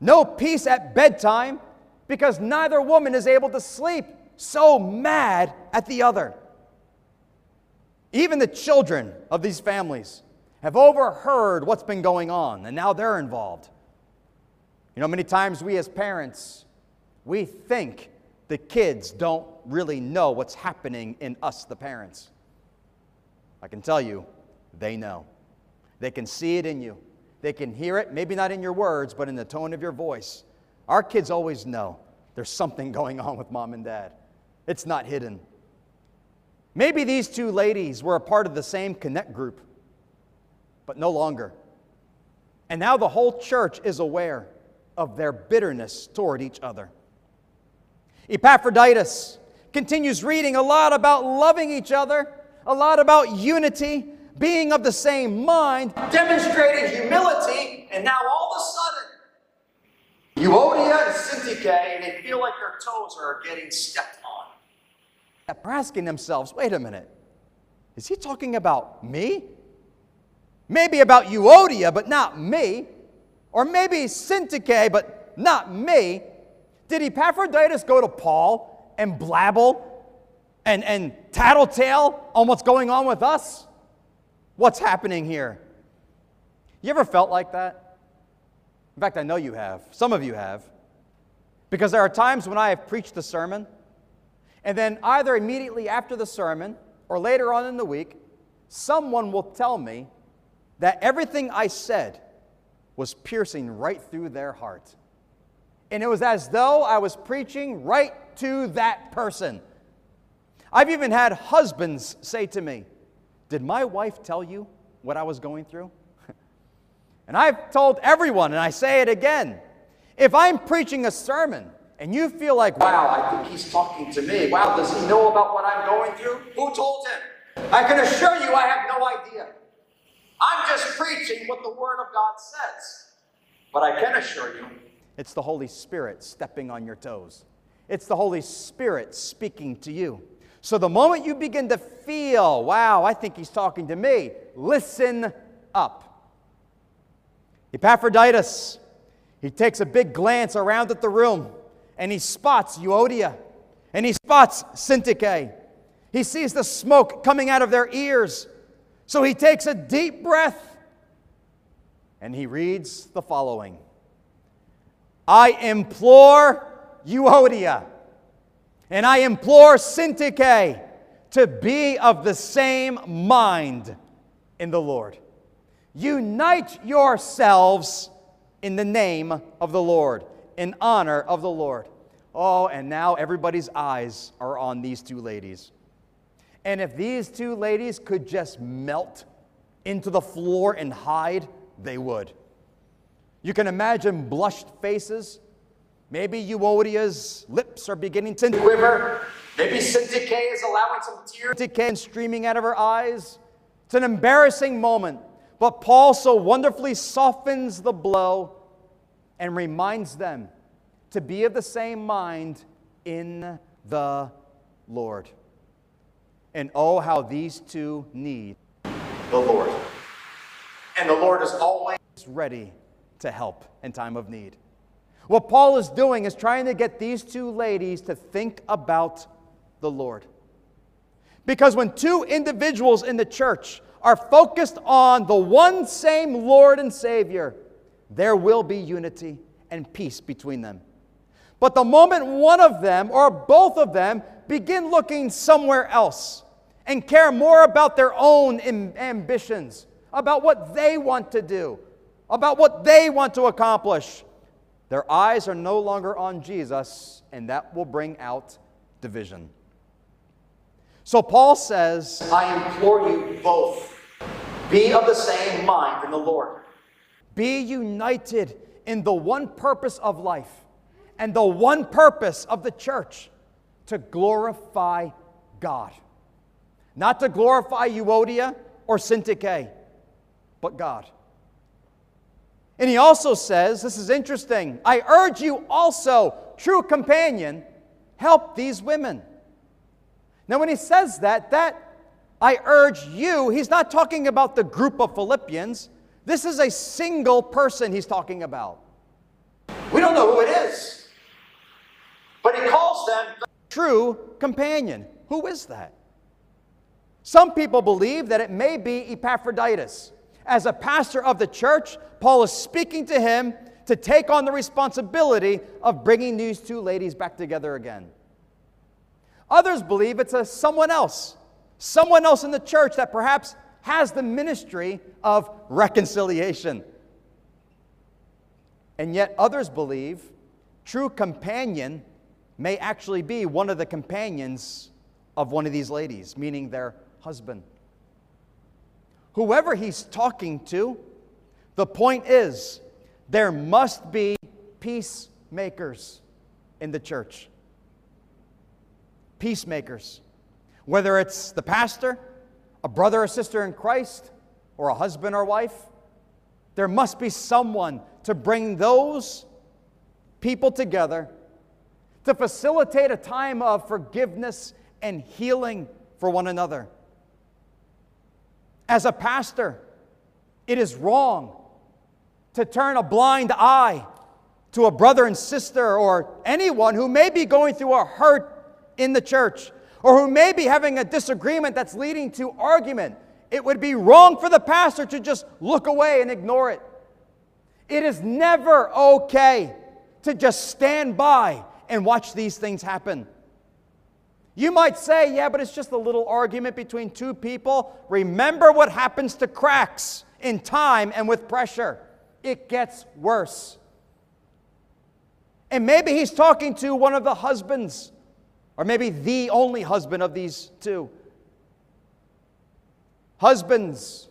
No 0.00 0.24
peace 0.24 0.66
at 0.66 0.94
bedtime 0.94 1.60
because 2.08 2.40
neither 2.40 2.80
woman 2.80 3.14
is 3.14 3.26
able 3.26 3.50
to 3.50 3.60
sleep, 3.60 4.06
so 4.36 4.78
mad 4.78 5.52
at 5.72 5.86
the 5.86 6.02
other. 6.02 6.34
Even 8.12 8.38
the 8.38 8.46
children 8.46 9.12
of 9.30 9.42
these 9.42 9.60
families 9.60 10.22
have 10.62 10.76
overheard 10.76 11.66
what's 11.66 11.82
been 11.82 12.02
going 12.02 12.30
on, 12.30 12.66
and 12.66 12.74
now 12.74 12.92
they're 12.92 13.18
involved. 13.18 13.68
You 14.94 15.00
know, 15.00 15.08
many 15.08 15.24
times 15.24 15.62
we 15.62 15.76
as 15.76 15.88
parents, 15.88 16.64
we 17.24 17.44
think 17.44 18.10
the 18.48 18.58
kids 18.58 19.10
don't 19.10 19.46
really 19.64 20.00
know 20.00 20.30
what's 20.30 20.54
happening 20.54 21.16
in 21.20 21.36
us, 21.42 21.64
the 21.64 21.76
parents. 21.76 22.30
I 23.62 23.68
can 23.68 23.82
tell 23.82 24.00
you, 24.00 24.24
they 24.78 24.96
know. 24.96 25.26
They 25.98 26.10
can 26.10 26.26
see 26.26 26.58
it 26.58 26.66
in 26.66 26.80
you. 26.80 26.96
They 27.42 27.52
can 27.52 27.72
hear 27.72 27.98
it, 27.98 28.12
maybe 28.12 28.34
not 28.34 28.52
in 28.52 28.62
your 28.62 28.72
words, 28.72 29.14
but 29.14 29.28
in 29.28 29.34
the 29.34 29.44
tone 29.44 29.72
of 29.72 29.82
your 29.82 29.92
voice. 29.92 30.44
Our 30.88 31.02
kids 31.02 31.30
always 31.30 31.66
know 31.66 31.98
there's 32.34 32.50
something 32.50 32.92
going 33.00 33.20
on 33.20 33.36
with 33.36 33.50
mom 33.50 33.74
and 33.74 33.84
dad. 33.84 34.12
It's 34.66 34.86
not 34.86 35.06
hidden. 35.06 35.40
Maybe 36.74 37.04
these 37.04 37.28
two 37.28 37.50
ladies 37.50 38.02
were 38.02 38.16
a 38.16 38.20
part 38.20 38.46
of 38.46 38.54
the 38.54 38.62
same 38.62 38.94
connect 38.94 39.32
group, 39.32 39.60
but 40.84 40.98
no 40.98 41.10
longer. 41.10 41.52
And 42.68 42.78
now 42.78 42.96
the 42.96 43.08
whole 43.08 43.38
church 43.38 43.80
is 43.84 43.98
aware 43.98 44.48
of 44.96 45.16
their 45.16 45.32
bitterness 45.32 46.06
toward 46.06 46.42
each 46.42 46.58
other. 46.62 46.90
Epaphroditus 48.28 49.38
continues 49.72 50.24
reading 50.24 50.56
a 50.56 50.62
lot 50.62 50.92
about 50.92 51.24
loving 51.24 51.70
each 51.70 51.92
other, 51.92 52.32
a 52.66 52.74
lot 52.74 52.98
about 52.98 53.36
unity, 53.36 54.06
being 54.38 54.72
of 54.72 54.82
the 54.82 54.92
same 54.92 55.44
mind, 55.44 55.94
demonstrating 56.10 56.90
humility, 57.00 57.88
and 57.90 58.04
now 58.04 58.18
all 58.30 58.52
of 58.52 58.60
a 58.60 58.64
sudden, 58.64 59.06
Euodia 60.36 61.06
and 61.06 61.14
Syntyche, 61.14 61.66
and 61.66 62.04
they 62.04 62.22
feel 62.22 62.38
like 62.40 62.52
their 62.60 62.78
toes 62.84 63.16
are 63.18 63.40
getting 63.42 63.70
stepped 63.70 64.18
on. 64.24 64.46
They're 65.46 65.72
asking 65.72 66.04
themselves, 66.04 66.52
wait 66.52 66.72
a 66.72 66.78
minute, 66.78 67.08
is 67.96 68.06
he 68.06 68.16
talking 68.16 68.56
about 68.56 69.02
me? 69.02 69.44
Maybe 70.68 71.00
about 71.00 71.26
Euodia, 71.26 71.94
but 71.94 72.08
not 72.08 72.38
me. 72.38 72.86
Or 73.52 73.64
maybe 73.64 74.04
Syntyche, 74.04 74.92
but 74.92 75.32
not 75.38 75.72
me. 75.72 76.22
Did 76.88 77.02
Epaphroditus 77.02 77.84
go 77.84 78.00
to 78.00 78.08
Paul 78.08 78.94
and 78.98 79.18
blabble 79.18 79.82
and, 80.64 80.84
and 80.84 81.14
tattletale 81.32 82.30
on 82.34 82.46
what's 82.46 82.62
going 82.62 82.90
on 82.90 83.06
with 83.06 83.22
us? 83.22 83.66
What's 84.56 84.78
happening 84.78 85.24
here? 85.26 85.60
You 86.82 86.90
ever 86.90 87.04
felt 87.04 87.30
like 87.30 87.52
that? 87.52 87.98
In 88.96 89.00
fact, 89.00 89.16
I 89.16 89.22
know 89.22 89.36
you 89.36 89.52
have. 89.52 89.82
Some 89.90 90.12
of 90.12 90.22
you 90.22 90.34
have. 90.34 90.62
Because 91.68 91.92
there 91.92 92.00
are 92.00 92.08
times 92.08 92.48
when 92.48 92.58
I 92.58 92.70
have 92.70 92.86
preached 92.86 93.16
a 93.16 93.22
sermon, 93.22 93.66
and 94.64 94.76
then 94.76 94.98
either 95.02 95.36
immediately 95.36 95.88
after 95.88 96.16
the 96.16 96.26
sermon 96.26 96.76
or 97.08 97.18
later 97.18 97.52
on 97.52 97.66
in 97.66 97.76
the 97.76 97.84
week, 97.84 98.16
someone 98.68 99.32
will 99.32 99.42
tell 99.42 99.76
me 99.78 100.06
that 100.78 100.98
everything 101.02 101.50
I 101.50 101.66
said 101.66 102.20
was 102.96 103.14
piercing 103.14 103.70
right 103.70 104.00
through 104.00 104.30
their 104.30 104.52
heart. 104.52 104.94
And 105.90 106.02
it 106.02 106.08
was 106.08 106.22
as 106.22 106.48
though 106.48 106.82
I 106.82 106.98
was 106.98 107.16
preaching 107.16 107.84
right 107.84 108.12
to 108.38 108.66
that 108.68 109.12
person. 109.12 109.60
I've 110.72 110.90
even 110.90 111.10
had 111.10 111.32
husbands 111.32 112.16
say 112.20 112.46
to 112.46 112.60
me, 112.60 112.84
Did 113.48 113.62
my 113.62 113.84
wife 113.84 114.22
tell 114.22 114.42
you 114.42 114.66
what 115.02 115.16
I 115.16 115.22
was 115.22 115.38
going 115.40 115.64
through? 115.64 115.90
and 117.28 117.36
I've 117.36 117.70
told 117.70 117.98
everyone, 118.02 118.52
and 118.52 118.60
I 118.60 118.70
say 118.70 119.00
it 119.00 119.08
again 119.08 119.60
if 120.16 120.34
I'm 120.34 120.58
preaching 120.58 121.06
a 121.06 121.10
sermon 121.10 121.70
and 121.98 122.14
you 122.14 122.28
feel 122.30 122.56
like, 122.56 122.78
wow, 122.78 123.08
I 123.08 123.30
think 123.30 123.52
he's 123.52 123.70
talking 123.70 124.10
to 124.12 124.22
me, 124.22 124.48
wow, 124.50 124.76
does 124.76 124.98
he 124.98 125.06
know 125.06 125.30
about 125.30 125.54
what 125.54 125.64
I'm 125.64 125.86
going 125.86 126.12
through? 126.12 126.38
Who 126.54 126.74
told 126.74 127.06
him? 127.06 127.64
I 127.72 127.82
can 127.84 128.00
assure 128.00 128.36
you 128.36 128.54
I 128.54 128.66
have 128.66 128.88
no 128.88 129.06
idea. 129.06 129.48
I'm 130.40 130.68
just 130.68 130.98
preaching 130.98 131.46
what 131.46 131.62
the 131.62 131.70
Word 131.70 132.00
of 132.00 132.12
God 132.12 132.34
says. 132.38 133.06
But 133.72 133.82
I 133.82 134.00
can 134.00 134.16
assure 134.16 134.56
you, 134.56 134.66
it's 135.16 135.32
the 135.32 135.42
Holy 135.42 135.66
Spirit 135.66 136.22
stepping 136.22 136.70
on 136.70 136.84
your 136.84 136.96
toes. 136.96 137.44
It's 137.88 138.06
the 138.06 138.16
Holy 138.16 138.40
Spirit 138.40 139.14
speaking 139.14 139.76
to 139.76 139.92
you. 139.92 140.20
So 140.60 140.78
the 140.78 140.88
moment 140.88 141.24
you 141.24 141.34
begin 141.34 141.68
to 141.68 141.78
feel, 141.78 142.64
wow, 142.64 143.04
I 143.04 143.14
think 143.14 143.36
he's 143.36 143.48
talking 143.48 143.88
to 143.88 143.96
me, 143.96 144.32
listen 144.54 145.32
up. 145.74 146.32
Epaphroditus, 147.72 148.78
he 149.40 149.50
takes 149.50 149.80
a 149.80 149.86
big 149.86 150.12
glance 150.12 150.56
around 150.56 150.90
at 150.90 151.00
the 151.00 151.08
room 151.08 151.48
and 151.96 152.10
he 152.10 152.18
spots 152.18 152.78
Euodia 152.78 153.36
and 153.92 154.04
he 154.04 154.12
spots 154.12 154.64
Syntyche. 154.74 155.52
He 156.12 156.22
sees 156.22 156.52
the 156.52 156.64
smoke 156.64 157.22
coming 157.22 157.48
out 157.48 157.62
of 157.62 157.70
their 157.70 157.88
ears 157.92 158.48
so 159.06 159.22
he 159.22 159.34
takes 159.34 159.66
a 159.66 159.74
deep 159.74 160.22
breath 160.22 160.76
and 162.20 162.34
he 162.34 162.46
reads 162.46 163.06
the 163.06 163.22
following 163.22 163.78
I 165.26 165.50
implore 165.50 166.66
Euodia 167.06 167.84
and 168.90 169.04
I 169.04 169.18
implore 169.18 169.76
Syntyche 169.76 170.80
to 171.32 171.46
be 171.46 171.98
of 171.98 172.24
the 172.24 172.34
same 172.34 172.98
mind 173.06 173.96
in 174.58 174.70
the 174.70 174.80
Lord. 174.80 175.18
Unite 175.94 176.84
yourselves 176.84 178.10
in 178.62 178.76
the 178.76 178.84
name 178.84 179.32
of 179.60 179.72
the 179.72 179.82
Lord, 179.82 180.24
in 180.56 180.74
honor 180.80 181.20
of 181.22 181.42
the 181.42 181.50
Lord. 181.50 181.88
Oh, 182.34 182.68
and 182.68 182.88
now 182.88 183.14
everybody's 183.14 183.68
eyes 183.74 184.32
are 184.40 184.58
on 184.58 184.82
these 184.82 185.02
two 185.02 185.20
ladies. 185.20 185.72
And 186.64 186.80
if 186.80 186.96
these 186.96 187.28
two 187.28 187.54
ladies 187.54 187.98
could 187.98 188.26
just 188.26 188.60
melt 188.60 189.24
into 189.84 190.10
the 190.10 190.20
floor 190.20 190.72
and 190.74 190.92
hide, 190.92 191.48
they 191.82 191.96
would. 191.96 192.32
You 193.46 193.54
can 193.54 193.68
imagine 193.68 194.28
blushed 194.28 194.66
faces. 194.82 195.38
Maybe 196.10 196.44
Euodia's 196.44 197.46
lips 197.48 197.88
are 197.88 197.94
beginning 197.94 198.34
to 198.34 198.50
quiver. 198.50 199.24
Maybe 199.56 199.76
Syntyche 199.76 200.52
is 200.52 200.64
allowing 200.64 201.00
some 201.02 201.18
tears 201.24 201.54
to 201.54 201.68
streaming 201.94 202.44
out 202.44 202.56
of 202.56 202.64
her 202.64 202.76
eyes. 202.76 203.38
It's 203.84 203.94
an 203.94 204.02
embarrassing 204.02 204.80
moment. 204.80 205.20
But 205.60 205.80
Paul 205.80 206.12
so 206.12 206.34
wonderfully 206.34 206.94
softens 206.94 207.80
the 207.82 207.92
blow 207.92 208.56
and 209.38 209.54
reminds 209.54 210.16
them 210.16 210.48
to 211.12 211.20
be 211.20 211.44
of 211.44 211.54
the 211.54 211.62
same 211.62 212.04
mind 212.04 212.64
in 213.04 213.60
the 213.84 214.32
Lord. 214.88 215.30
And 216.52 216.72
oh, 216.74 216.98
how 216.98 217.22
these 217.22 217.60
two 217.60 218.06
need 218.12 218.56
the 219.30 219.38
Lord. 219.38 219.70
And 220.98 221.08
the 221.08 221.14
Lord 221.14 221.42
is 221.42 221.52
always 221.52 222.00
ready 222.26 222.72
to 223.20 223.30
help 223.30 223.64
in 223.82 223.92
time 223.92 224.16
of 224.16 224.28
need. 224.28 224.56
What 225.26 225.48
Paul 225.48 225.76
is 225.78 225.88
doing 225.88 226.24
is 226.24 226.34
trying 226.34 226.66
to 226.66 226.74
get 226.74 226.98
these 226.98 227.22
two 227.22 227.50
ladies 227.50 228.00
to 228.02 228.14
think 228.14 228.60
about 228.68 229.26
the 229.80 229.90
Lord. 229.90 230.24
Because 231.44 231.74
when 231.76 231.92
two 231.92 232.24
individuals 232.28 233.02
in 233.02 233.16
the 233.16 233.24
church 233.24 233.82
are 234.02 234.16
focused 234.16 234.78
on 234.84 235.26
the 235.26 235.34
one 235.34 235.86
same 235.86 236.34
Lord 236.34 236.78
and 236.78 236.92
Savior, 236.92 237.54
there 238.10 238.36
will 238.36 238.62
be 238.62 238.76
unity 238.76 239.38
and 239.70 239.92
peace 239.92 240.20
between 240.20 240.60
them. 240.60 240.80
But 241.58 241.74
the 241.74 241.84
moment 241.84 242.26
one 242.26 242.60
of 242.60 242.82
them 242.82 243.10
or 243.10 243.30
both 243.30 243.78
of 243.78 243.92
them 243.92 244.22
begin 244.46 244.90
looking 244.90 245.30
somewhere 245.30 245.88
else, 245.88 246.44
and 246.86 247.04
care 247.04 247.32
more 247.32 247.64
about 247.64 247.96
their 247.96 248.14
own 248.14 248.60
ambitions, 248.60 249.86
about 250.12 250.44
what 250.44 250.72
they 250.72 250.98
want 250.98 251.32
to 251.32 251.42
do, 251.42 251.80
about 252.28 252.58
what 252.58 252.84
they 252.84 253.10
want 253.10 253.34
to 253.34 253.44
accomplish. 253.44 254.24
Their 254.88 255.10
eyes 255.10 255.48
are 255.48 255.54
no 255.54 255.78
longer 255.78 256.16
on 256.16 256.42
Jesus, 256.42 257.22
and 257.32 257.48
that 257.48 257.74
will 257.74 257.84
bring 257.84 258.18
out 258.18 258.56
division. 259.00 259.50
So 261.04 261.22
Paul 261.22 261.54
says, 261.56 262.28
I 262.32 262.54
implore 262.54 263.08
you 263.08 263.38
both, 263.42 263.96
be 264.70 264.92
of 264.92 265.06
the 265.06 265.14
same 265.14 265.64
mind 265.64 266.04
in 266.04 266.10
the 266.10 266.16
Lord. 266.16 266.62
Be 267.34 267.58
united 267.60 268.56
in 268.86 269.02
the 269.02 269.12
one 269.12 269.48
purpose 269.48 269.98
of 269.98 270.18
life 270.18 270.50
and 271.18 271.32
the 271.34 271.44
one 271.44 271.84
purpose 271.84 272.44
of 272.46 272.62
the 272.62 272.70
church 272.70 273.30
to 273.86 273.98
glorify 273.98 275.10
God. 275.60 275.92
Not 276.94 277.20
to 277.20 277.28
glorify 277.28 277.88
Euodia 277.88 278.56
or 278.86 278.96
Syntyche, 278.96 279.70
but 280.60 280.76
God. 280.76 281.06
And 282.78 282.90
he 282.90 282.98
also 282.98 283.34
says, 283.34 283.80
this 283.82 283.96
is 283.96 284.10
interesting, 284.10 284.78
I 284.84 285.00
urge 285.08 285.40
you 285.40 285.64
also, 285.70 286.34
true 286.56 286.82
companion, 286.82 287.64
help 288.16 288.54
these 288.54 288.82
women. 288.82 289.22
Now, 290.48 290.58
when 290.58 290.68
he 290.68 290.76
says 290.76 291.18
that, 291.20 291.50
that 291.50 291.98
I 292.40 292.58
urge 292.64 293.06
you, 293.06 293.48
he's 293.48 293.70
not 293.70 293.90
talking 293.90 294.28
about 294.28 294.54
the 294.56 294.64
group 294.64 295.00
of 295.00 295.14
Philippians. 295.14 295.88
This 296.26 296.44
is 296.44 296.58
a 296.58 296.70
single 296.70 297.42
person 297.42 297.92
he's 297.92 298.06
talking 298.06 298.42
about. 298.42 298.80
We 299.92 300.00
don't 300.00 300.14
know 300.14 300.32
who 300.32 300.40
it 300.40 300.48
is. 300.48 301.08
But 302.42 302.56
he 302.56 302.68
calls 302.68 303.06
them 303.06 303.26
true 303.70 304.18
companion. 304.38 305.06
Who 305.28 305.46
is 305.46 305.66
that? 305.66 305.92
Some 307.22 307.52
people 307.52 307.82
believe 307.82 308.28
that 308.28 308.40
it 308.40 308.50
may 308.50 308.76
be 308.76 309.12
Epaphroditus. 309.12 310.12
As 310.46 310.66
a 310.66 310.72
pastor 310.72 311.22
of 311.24 311.38
the 311.38 311.46
church, 311.46 311.98
Paul 312.20 312.42
is 312.44 312.52
speaking 312.52 313.06
to 313.06 313.20
him 313.20 313.54
to 313.86 313.96
take 313.96 314.30
on 314.30 314.44
the 314.44 314.52
responsibility 314.52 315.60
of 315.82 316.04
bringing 316.04 316.36
these 316.36 316.60
two 316.60 316.80
ladies 316.80 317.14
back 317.14 317.36
together 317.36 317.74
again. 317.74 318.08
Others 319.50 319.82
believe 319.82 320.18
it's 320.18 320.34
a 320.34 320.44
someone 320.44 320.90
else, 320.90 321.36
someone 321.78 322.24
else 322.24 322.42
in 322.44 322.50
the 322.50 322.58
church 322.58 322.96
that 322.96 323.12
perhaps 323.12 323.54
has 323.82 324.10
the 324.10 324.22
ministry 324.22 325.00
of 325.22 325.48
reconciliation. 325.68 326.82
And 328.98 329.14
yet 329.14 329.34
others 329.38 329.68
believe 329.68 330.20
true 330.84 331.08
companion 331.08 332.02
may 332.58 332.78
actually 332.78 333.22
be 333.22 333.46
one 333.46 333.70
of 333.70 333.78
the 333.78 333.86
companions 333.86 334.90
of 335.36 335.52
one 335.52 335.66
of 335.66 335.72
these 335.72 335.90
ladies, 335.90 336.36
meaning 336.36 336.70
their 336.70 336.94
husband. 337.20 337.62
Whoever 339.36 339.74
he's 339.74 340.04
talking 340.04 340.60
to, 340.66 340.96
the 341.74 341.84
point 341.84 342.26
is 342.26 342.80
there 343.28 343.52
must 343.52 344.10
be 344.10 344.34
peacemakers 344.80 346.22
in 346.80 346.90
the 346.90 346.98
church. 346.98 347.50
Peacemakers. 349.38 350.22
Whether 350.86 351.18
it's 351.18 351.52
the 351.52 351.60
pastor, 351.60 352.18
a 352.82 352.88
brother 352.88 353.24
or 353.24 353.26
sister 353.26 353.62
in 353.62 353.74
Christ, 353.74 354.30
or 354.78 354.88
a 354.88 354.94
husband 354.94 355.36
or 355.36 355.44
wife, 355.44 355.74
there 356.74 356.88
must 356.88 357.18
be 357.18 357.28
someone 357.28 358.00
to 358.24 358.34
bring 358.34 358.78
those 358.78 359.44
people 360.40 360.70
together 360.70 361.28
to 362.24 362.34
facilitate 362.34 363.10
a 363.10 363.16
time 363.18 363.60
of 363.60 363.86
forgiveness 363.86 364.72
and 365.02 365.20
healing 365.20 365.88
for 366.18 366.30
one 366.30 366.46
another. 366.46 366.88
As 368.88 369.04
a 369.04 369.12
pastor, 369.12 369.80
it 370.66 370.78
is 370.78 370.94
wrong 370.94 371.56
to 372.54 372.64
turn 372.64 372.96
a 372.96 373.02
blind 373.02 373.52
eye 373.52 374.06
to 374.72 374.86
a 374.86 374.90
brother 374.90 375.24
and 375.24 375.36
sister 375.36 375.96
or 375.96 376.34
anyone 376.44 376.94
who 376.94 377.08
may 377.08 377.30
be 377.30 377.46
going 377.46 377.74
through 377.74 377.94
a 377.94 378.04
hurt 378.04 378.52
in 378.96 379.12
the 379.12 379.20
church 379.20 379.72
or 380.02 380.20
who 380.20 380.30
may 380.30 380.52
be 380.52 380.64
having 380.64 380.98
a 380.98 381.04
disagreement 381.04 381.74
that's 381.74 381.94
leading 381.94 382.30
to 382.32 382.50
argument. 382.52 383.16
It 383.50 383.64
would 383.64 383.80
be 383.80 383.94
wrong 383.94 384.38
for 384.38 384.48
the 384.48 384.60
pastor 384.60 385.06
to 385.06 385.20
just 385.20 385.46
look 385.60 385.86
away 385.86 386.20
and 386.22 386.30
ignore 386.30 386.70
it. 386.70 386.80
It 387.88 388.02
is 388.02 388.20
never 388.20 388.92
okay 388.92 389.74
to 390.22 390.34
just 390.34 390.68
stand 390.68 391.16
by 391.16 391.64
and 391.88 392.04
watch 392.04 392.34
these 392.34 392.58
things 392.58 392.82
happen. 392.82 393.26
You 394.58 394.72
might 394.72 394.96
say, 394.96 395.36
yeah, 395.36 395.50
but 395.50 395.60
it's 395.60 395.74
just 395.74 395.92
a 395.92 395.98
little 395.98 396.26
argument 396.26 396.76
between 396.76 397.10
two 397.10 397.34
people. 397.34 397.94
Remember 398.08 398.72
what 398.72 398.90
happens 398.90 399.34
to 399.36 399.46
cracks 399.46 400.24
in 400.40 400.60
time 400.60 401.12
and 401.14 401.28
with 401.28 401.46
pressure. 401.46 401.98
It 402.42 402.68
gets 402.68 403.04
worse. 403.16 403.76
And 405.70 405.84
maybe 405.84 406.12
he's 406.12 406.30
talking 406.30 406.74
to 406.76 406.94
one 406.94 407.12
of 407.12 407.22
the 407.22 407.34
husbands, 407.34 408.12
or 408.78 408.86
maybe 408.86 409.10
the 409.10 409.50
only 409.50 409.82
husband 409.82 410.22
of 410.22 410.32
these 410.32 410.70
two. 410.80 411.10
Husbands, 413.36 414.30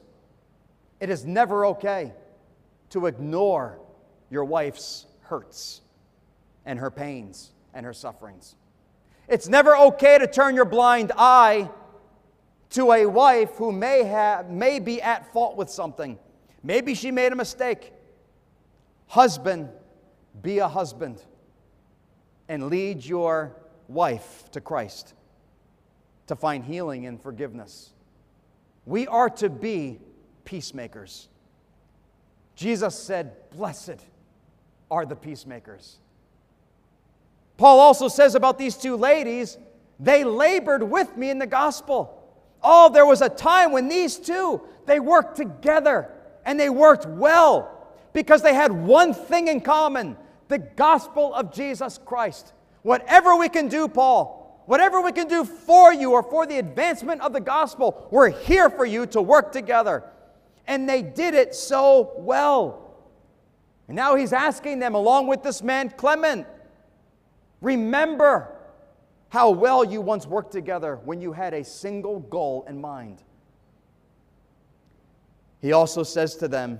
it 1.00 1.12
is 1.12 1.24
never 1.24 1.68
okay 1.68 2.14
to 2.90 3.06
ignore 3.06 3.78
your 4.32 4.44
wife's 4.44 5.06
hurts 5.22 5.82
and 6.66 6.80
her 6.80 6.90
pains 6.90 7.52
and 7.76 7.86
her 7.86 7.94
sufferings. 7.94 8.56
It's 9.28 9.48
never 9.48 9.76
okay 9.76 10.18
to 10.18 10.28
turn 10.28 10.56
your 10.56 10.66
blind 10.66 11.12
eye 11.18 11.70
to 12.72 12.92
a 12.92 13.06
wife 13.06 13.52
who 13.56 13.72
may, 13.72 14.04
have, 14.04 14.50
may 14.50 14.80
be 14.80 15.02
at 15.02 15.32
fault 15.34 15.56
with 15.56 15.70
something. 15.70 16.20
Maybe 16.64 16.94
she 16.96 17.12
made 17.12 17.32
a 17.32 17.36
mistake. 17.36 17.94
Husband, 19.08 19.70
be 20.42 20.60
a 20.60 20.68
husband 20.68 21.22
and 22.48 22.68
lead 22.68 23.04
your 23.04 23.56
wife 23.88 24.50
to 24.52 24.62
Christ 24.62 25.14
to 26.28 26.36
find 26.36 26.64
healing 26.64 27.06
and 27.06 27.22
forgiveness. 27.22 27.92
We 28.86 29.08
are 29.08 29.30
to 29.32 29.50
be 29.50 30.00
peacemakers. 30.44 31.30
Jesus 32.56 32.98
said, 32.98 33.50
Blessed 33.52 34.02
are 34.90 35.06
the 35.06 35.16
peacemakers. 35.16 35.98
Paul 37.58 37.80
also 37.80 38.08
says 38.08 38.36
about 38.36 38.58
these 38.58 38.76
two 38.76 38.98
ladies, 38.98 39.58
they 40.00 40.24
labored 40.24 40.84
with 40.84 41.16
me 41.16 41.30
in 41.30 41.40
the 41.40 41.48
gospel. 41.48 42.22
Oh, 42.62 42.90
there 42.90 43.06
was 43.06 43.22
a 43.22 43.30
time 43.30 43.72
when 43.72 43.88
these 43.88 44.18
two, 44.18 44.62
they 44.86 45.00
worked 45.00 45.38
together 45.38 46.10
and 46.46 46.60
they 46.60 46.70
worked 46.70 47.06
well 47.06 47.94
because 48.14 48.42
they 48.42 48.54
had 48.54 48.72
one 48.72 49.14
thing 49.14 49.48
in 49.48 49.62
common 49.62 50.18
the 50.48 50.60
gospel 50.60 51.34
of 51.34 51.54
Jesus 51.54 52.00
Christ. 52.06 52.54
Whatever 52.84 53.36
we 53.36 53.50
can 53.50 53.68
do, 53.68 53.88
Paul, 53.88 54.64
whatever 54.66 55.02
we 55.02 55.12
can 55.12 55.28
do 55.28 55.44
for 55.44 55.92
you 55.92 56.12
or 56.12 56.24
for 56.24 56.46
the 56.46 56.58
advancement 56.58 57.22
of 57.22 57.34
the 57.34 57.40
gospel, 57.40 58.08
we're 58.12 58.30
here 58.30 58.70
for 58.70 58.86
you 58.86 59.06
to 59.08 59.22
work 59.22 59.52
together. 59.52 60.04
And 60.68 60.88
they 60.88 61.02
did 61.02 61.34
it 61.34 61.56
so 61.56 62.14
well. 62.18 62.96
And 63.88 63.96
now 63.96 64.16
he's 64.16 64.34
asking 64.34 64.80
them, 64.80 64.96
along 64.96 65.28
with 65.28 65.44
this 65.44 65.62
man, 65.62 65.90
Clement, 65.92 66.48
Remember 67.66 68.56
how 69.30 69.50
well 69.50 69.84
you 69.84 70.00
once 70.00 70.28
worked 70.28 70.52
together 70.52 70.98
when 71.04 71.20
you 71.20 71.34
had 71.34 71.56
a 71.56 71.64
single 71.64 72.20
goal 72.20 72.64
in 72.70 72.80
mind. 72.80 73.24
He 75.64 75.72
also 75.72 76.04
says 76.04 76.36
to 76.36 76.48
them, 76.48 76.80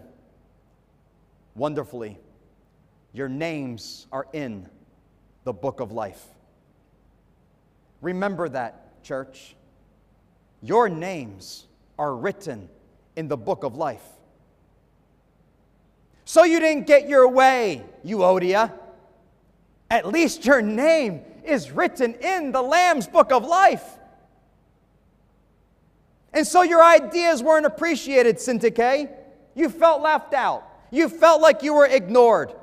wonderfully, 1.56 2.20
Your 3.14 3.28
names 3.28 4.06
are 4.12 4.28
in 4.32 4.70
the 5.44 5.54
book 5.54 5.80
of 5.80 5.92
life. 5.92 6.24
Remember 8.02 8.48
that, 8.50 9.04
church. 9.04 9.56
Your 10.62 10.88
names 10.88 11.66
are 11.98 12.16
written 12.16 12.70
in 13.16 13.28
the 13.28 13.38
book 13.38 13.64
of 13.64 13.76
life. 13.76 14.06
So 16.26 16.44
you 16.44 16.60
didn't 16.60 16.86
get 16.86 17.10
your 17.10 17.28
way, 17.28 17.82
Euodia. 18.06 18.72
At 19.90 20.08
least 20.08 20.46
your 20.46 20.62
name 20.62 21.22
is 21.44 21.72
written 21.72 22.16
in 22.16 22.52
the 22.52 22.62
Lamb's 22.62 23.08
book 23.08 23.32
of 23.32 23.46
life. 23.46 23.84
And 26.34 26.46
so 26.46 26.64
your 26.64 26.84
ideas 26.84 27.42
weren't 27.42 27.66
appreciated, 27.66 28.38
Syntyche. 28.38 29.10
You 29.54 29.70
felt 29.70 30.02
left 30.02 30.34
out. 30.34 30.68
You 30.92 31.08
felt 31.08 31.42
like 31.42 31.64
you 31.64 31.74
were 31.74 31.86
ignored. 31.86 32.54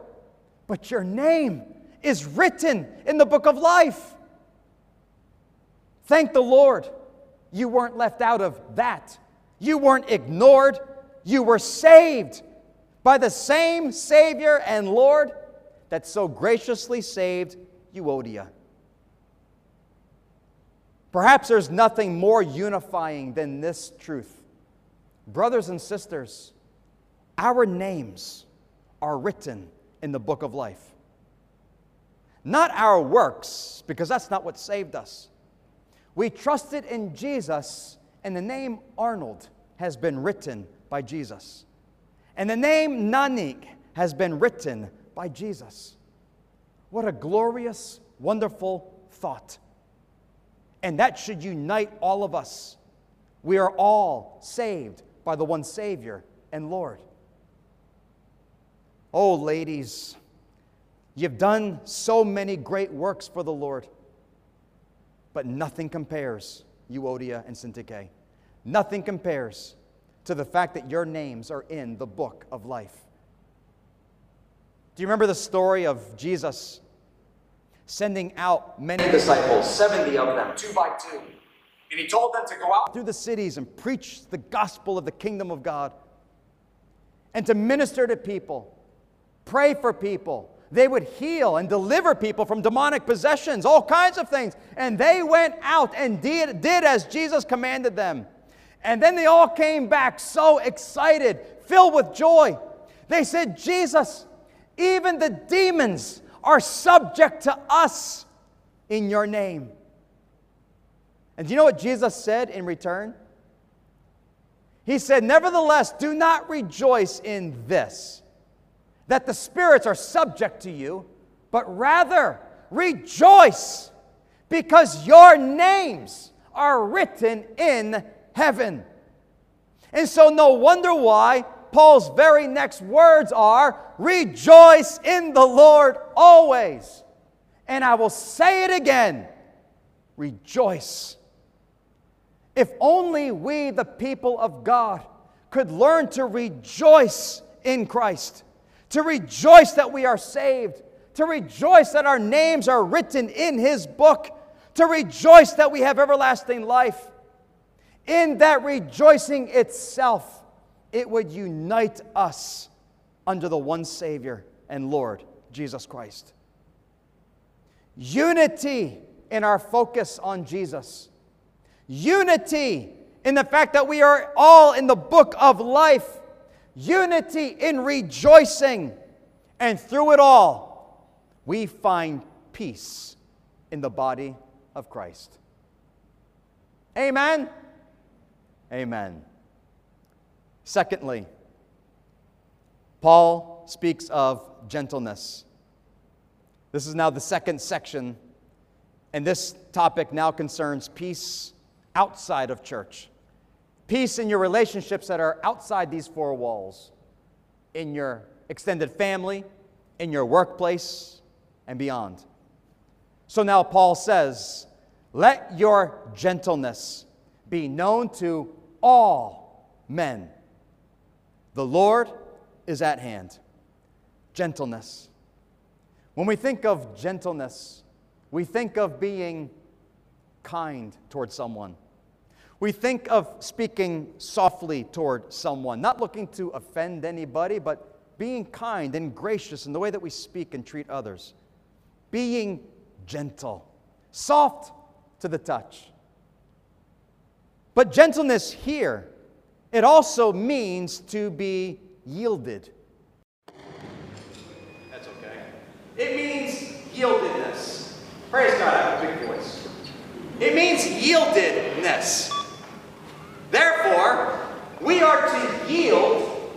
But 0.66 0.90
your 0.90 1.04
name 1.04 1.62
is 2.02 2.24
written 2.26 2.86
in 3.06 3.18
the 3.18 3.26
book 3.26 3.46
of 3.46 3.56
life. 3.56 4.14
Thank 6.04 6.32
the 6.32 6.42
Lord 6.42 6.88
you 7.52 7.68
weren't 7.68 7.96
left 7.96 8.22
out 8.22 8.40
of 8.40 8.58
that. 8.76 9.16
You 9.58 9.78
weren't 9.78 10.10
ignored. 10.10 10.78
You 11.22 11.42
were 11.42 11.58
saved 11.58 12.42
by 13.02 13.18
the 13.18 13.30
same 13.30 13.92
Savior 13.92 14.60
and 14.60 14.88
Lord 14.88 15.32
that 15.92 16.06
so 16.06 16.26
graciously 16.26 17.02
saved 17.02 17.58
Euodia. 17.94 18.48
Perhaps 21.12 21.48
there's 21.48 21.68
nothing 21.68 22.18
more 22.18 22.40
unifying 22.42 23.34
than 23.34 23.60
this 23.60 23.92
truth. 23.98 24.42
Brothers 25.26 25.68
and 25.68 25.78
sisters, 25.78 26.54
our 27.36 27.66
names 27.66 28.46
are 29.02 29.18
written 29.18 29.68
in 30.00 30.12
the 30.12 30.18
book 30.18 30.42
of 30.42 30.54
life. 30.54 30.80
Not 32.42 32.70
our 32.70 33.02
works, 33.02 33.84
because 33.86 34.08
that's 34.08 34.30
not 34.30 34.44
what 34.44 34.58
saved 34.58 34.94
us. 34.94 35.28
We 36.14 36.30
trusted 36.30 36.86
in 36.86 37.14
Jesus, 37.14 37.98
and 38.24 38.34
the 38.34 38.40
name 38.40 38.78
Arnold 38.96 39.50
has 39.76 39.98
been 39.98 40.22
written 40.22 40.66
by 40.88 41.02
Jesus. 41.02 41.66
And 42.34 42.48
the 42.48 42.56
name 42.56 43.12
Nanik 43.12 43.66
has 43.92 44.14
been 44.14 44.38
written 44.38 44.88
by 45.14 45.28
Jesus. 45.28 45.96
What 46.90 47.06
a 47.06 47.12
glorious, 47.12 48.00
wonderful 48.18 48.92
thought. 49.10 49.58
And 50.82 50.98
that 50.98 51.18
should 51.18 51.42
unite 51.42 51.92
all 52.00 52.24
of 52.24 52.34
us. 52.34 52.76
We 53.42 53.58
are 53.58 53.70
all 53.70 54.38
saved 54.42 55.02
by 55.24 55.36
the 55.36 55.44
one 55.44 55.64
Savior 55.64 56.24
and 56.52 56.70
Lord. 56.70 57.00
Oh, 59.14 59.34
ladies, 59.34 60.16
you've 61.14 61.38
done 61.38 61.80
so 61.84 62.24
many 62.24 62.56
great 62.56 62.92
works 62.92 63.28
for 63.28 63.42
the 63.42 63.52
Lord, 63.52 63.86
but 65.34 65.46
nothing 65.46 65.88
compares, 65.88 66.64
Euodia 66.90 67.46
and 67.46 67.54
Syntyche. 67.54 68.08
Nothing 68.64 69.02
compares 69.02 69.74
to 70.24 70.34
the 70.34 70.44
fact 70.44 70.74
that 70.74 70.90
your 70.90 71.04
names 71.04 71.50
are 71.50 71.62
in 71.68 71.98
the 71.98 72.06
book 72.06 72.46
of 72.50 72.64
life. 72.64 72.96
Do 74.94 75.02
you 75.02 75.06
remember 75.06 75.26
the 75.26 75.34
story 75.34 75.86
of 75.86 76.16
Jesus 76.16 76.80
sending 77.86 78.34
out 78.36 78.80
many 78.80 79.10
disciples, 79.10 79.68
70 79.74 80.18
of 80.18 80.36
them, 80.36 80.56
two 80.56 80.72
by 80.74 80.96
two? 81.10 81.18
And 81.90 82.00
he 82.00 82.06
told 82.06 82.34
them 82.34 82.44
to 82.46 82.54
go 82.56 82.72
out 82.72 82.92
through 82.92 83.04
the 83.04 83.12
cities 83.12 83.58
and 83.58 83.76
preach 83.76 84.26
the 84.30 84.38
gospel 84.38 84.98
of 84.98 85.04
the 85.04 85.12
kingdom 85.12 85.50
of 85.50 85.62
God. 85.62 85.92
and 87.34 87.46
to 87.46 87.54
minister 87.54 88.06
to 88.06 88.16
people, 88.16 88.76
pray 89.46 89.74
for 89.74 89.92
people. 89.92 90.54
They 90.70 90.88
would 90.88 91.04
heal 91.04 91.56
and 91.56 91.68
deliver 91.68 92.14
people 92.14 92.44
from 92.44 92.62
demonic 92.62 93.06
possessions, 93.06 93.64
all 93.64 93.82
kinds 93.82 94.18
of 94.18 94.28
things. 94.28 94.54
And 94.76 94.98
they 94.98 95.22
went 95.22 95.54
out 95.62 95.94
and 95.96 96.20
did, 96.20 96.60
did 96.60 96.84
as 96.84 97.04
Jesus 97.04 97.44
commanded 97.44 97.96
them. 97.96 98.26
And 98.84 99.02
then 99.02 99.16
they 99.16 99.26
all 99.26 99.48
came 99.48 99.88
back 99.88 100.18
so 100.18 100.58
excited, 100.58 101.40
filled 101.66 101.94
with 101.94 102.14
joy. 102.14 102.58
They 103.08 103.24
said, 103.24 103.56
Jesus, 103.56 104.26
even 104.76 105.18
the 105.18 105.30
demons 105.30 106.22
are 106.42 106.60
subject 106.60 107.42
to 107.44 107.58
us 107.68 108.26
in 108.88 109.08
your 109.10 109.26
name. 109.26 109.70
And 111.36 111.46
do 111.46 111.52
you 111.52 111.56
know 111.56 111.64
what 111.64 111.78
Jesus 111.78 112.14
said 112.14 112.50
in 112.50 112.66
return? 112.66 113.14
He 114.84 114.98
said, 114.98 115.24
Nevertheless, 115.24 115.92
do 115.92 116.14
not 116.14 116.50
rejoice 116.50 117.20
in 117.20 117.66
this, 117.66 118.22
that 119.06 119.26
the 119.26 119.34
spirits 119.34 119.86
are 119.86 119.94
subject 119.94 120.62
to 120.62 120.70
you, 120.70 121.06
but 121.50 121.76
rather 121.76 122.40
rejoice 122.70 123.90
because 124.48 125.06
your 125.06 125.36
names 125.36 126.32
are 126.54 126.84
written 126.84 127.44
in 127.56 128.04
heaven. 128.34 128.84
And 129.92 130.08
so, 130.08 130.28
no 130.30 130.50
wonder 130.50 130.94
why 130.94 131.44
Paul's 131.72 132.10
very 132.10 132.46
next 132.46 132.82
words 132.82 133.32
are 133.32 133.80
Rejoice 133.98 135.00
in 135.04 135.32
the 135.32 135.44
Lord 135.44 135.96
always. 136.14 137.02
And 137.66 137.82
I 137.82 137.94
will 137.94 138.10
say 138.10 138.64
it 138.64 138.70
again 138.70 139.26
rejoice. 140.16 141.16
If 142.54 142.70
only 142.80 143.30
we, 143.30 143.70
the 143.70 143.84
people 143.84 144.38
of 144.38 144.62
God, 144.62 145.00
could 145.50 145.70
learn 145.70 146.08
to 146.10 146.26
rejoice 146.26 147.42
in 147.64 147.86
Christ, 147.86 148.44
to 148.90 149.02
rejoice 149.02 149.72
that 149.72 149.90
we 149.90 150.04
are 150.04 150.18
saved, 150.18 150.82
to 151.14 151.24
rejoice 151.24 151.90
that 151.92 152.04
our 152.04 152.18
names 152.18 152.68
are 152.68 152.84
written 152.84 153.28
in 153.30 153.58
His 153.58 153.86
book, 153.86 154.30
to 154.74 154.84
rejoice 154.86 155.52
that 155.52 155.72
we 155.72 155.80
have 155.80 155.98
everlasting 155.98 156.62
life. 156.62 157.08
In 158.06 158.38
that 158.38 158.62
rejoicing 158.64 159.48
itself, 159.48 160.41
it 160.92 161.08
would 161.08 161.30
unite 161.30 162.00
us 162.14 162.68
under 163.26 163.48
the 163.48 163.58
one 163.58 163.84
Savior 163.84 164.44
and 164.68 164.90
Lord, 164.90 165.24
Jesus 165.52 165.86
Christ. 165.86 166.32
Unity 167.96 168.98
in 169.30 169.44
our 169.44 169.58
focus 169.58 170.18
on 170.18 170.44
Jesus 170.44 171.08
unity 171.92 172.90
in 173.24 173.34
the 173.34 173.44
fact 173.44 173.74
that 173.74 173.86
we 173.86 174.02
are 174.02 174.32
all 174.36 174.72
in 174.72 174.86
the 174.86 174.96
book 174.96 175.34
of 175.38 175.60
life, 175.60 176.20
unity 176.74 177.48
in 177.48 177.80
rejoicing, 177.80 178.92
and 179.60 179.78
through 179.78 180.12
it 180.12 180.20
all, 180.20 181.06
we 181.44 181.66
find 181.66 182.22
peace 182.52 183.16
in 183.70 183.80
the 183.80 183.90
body 183.90 184.34
of 184.74 184.88
Christ. 184.88 185.38
Amen. 186.96 187.48
Amen. 188.72 189.22
Secondly, 190.64 191.26
Paul 193.00 193.64
speaks 193.66 194.08
of 194.10 194.48
gentleness. 194.68 195.44
This 196.70 196.86
is 196.86 196.94
now 196.94 197.10
the 197.10 197.20
second 197.20 197.60
section, 197.60 198.16
and 199.12 199.26
this 199.26 199.54
topic 199.72 200.12
now 200.12 200.30
concerns 200.30 200.88
peace 200.88 201.52
outside 201.94 202.50
of 202.50 202.62
church. 202.62 203.08
Peace 203.88 204.18
in 204.18 204.30
your 204.30 204.38
relationships 204.38 205.08
that 205.08 205.20
are 205.20 205.38
outside 205.42 205.90
these 205.90 206.06
four 206.06 206.34
walls, 206.34 206.92
in 207.74 207.94
your 207.94 208.22
extended 208.48 208.90
family, 208.90 209.44
in 209.98 210.12
your 210.12 210.24
workplace, 210.24 211.20
and 211.66 211.78
beyond. 211.78 212.24
So 213.26 213.42
now 213.42 213.62
Paul 213.62 213.94
says, 213.94 214.66
Let 215.12 215.58
your 215.58 215.98
gentleness 216.14 217.04
be 217.50 217.68
known 217.68 218.08
to 218.14 218.54
all 218.82 219.68
men. 219.88 220.30
The 221.54 221.64
Lord 221.64 222.08
is 222.66 222.82
at 222.82 222.98
hand. 222.98 223.38
Gentleness. 224.34 225.08
When 226.14 226.26
we 226.26 226.36
think 226.36 226.64
of 226.64 226.96
gentleness, 226.96 227.82
we 228.30 228.44
think 228.44 228.76
of 228.78 228.98
being 228.98 229.50
kind 230.42 230.96
towards 231.10 231.34
someone. 231.34 231.76
We 232.60 232.72
think 232.72 233.10
of 233.10 233.34
speaking 233.40 234.14
softly 234.18 234.84
toward 234.84 235.32
someone, 235.32 235.80
not 235.80 236.00
looking 236.00 236.28
to 236.28 236.50
offend 236.50 237.04
anybody, 237.04 237.58
but 237.58 238.18
being 238.18 238.44
kind 238.46 238.94
and 238.94 239.14
gracious 239.14 239.66
in 239.66 239.72
the 239.72 239.80
way 239.80 239.90
that 239.90 240.00
we 240.00 240.10
speak 240.10 240.54
and 240.54 240.64
treat 240.64 240.88
others. 240.88 241.34
Being 242.10 242.60
gentle, 243.06 243.66
soft 244.12 244.72
to 245.20 245.28
the 245.28 245.38
touch. 245.38 245.88
But 247.74 247.90
gentleness 247.90 248.52
here, 248.52 249.08
it 249.72 249.84
also 249.84 250.32
means 250.32 250.98
to 251.00 251.30
be 251.30 251.80
yielded. 252.04 252.70
That's 254.90 255.08
okay. 255.18 255.44
It 255.96 256.16
means 256.16 256.54
yieldedness. 256.94 257.96
Praise 258.30 258.52
God, 258.54 258.74
I 258.74 258.90
have 258.90 259.02
a 259.02 259.06
big 259.06 259.26
voice. 259.26 259.68
It 260.40 260.54
means 260.54 260.84
yieldedness. 260.84 262.30
Therefore, 263.50 264.38
we 264.80 265.00
are 265.00 265.28
to 265.28 265.72
yield 265.72 266.52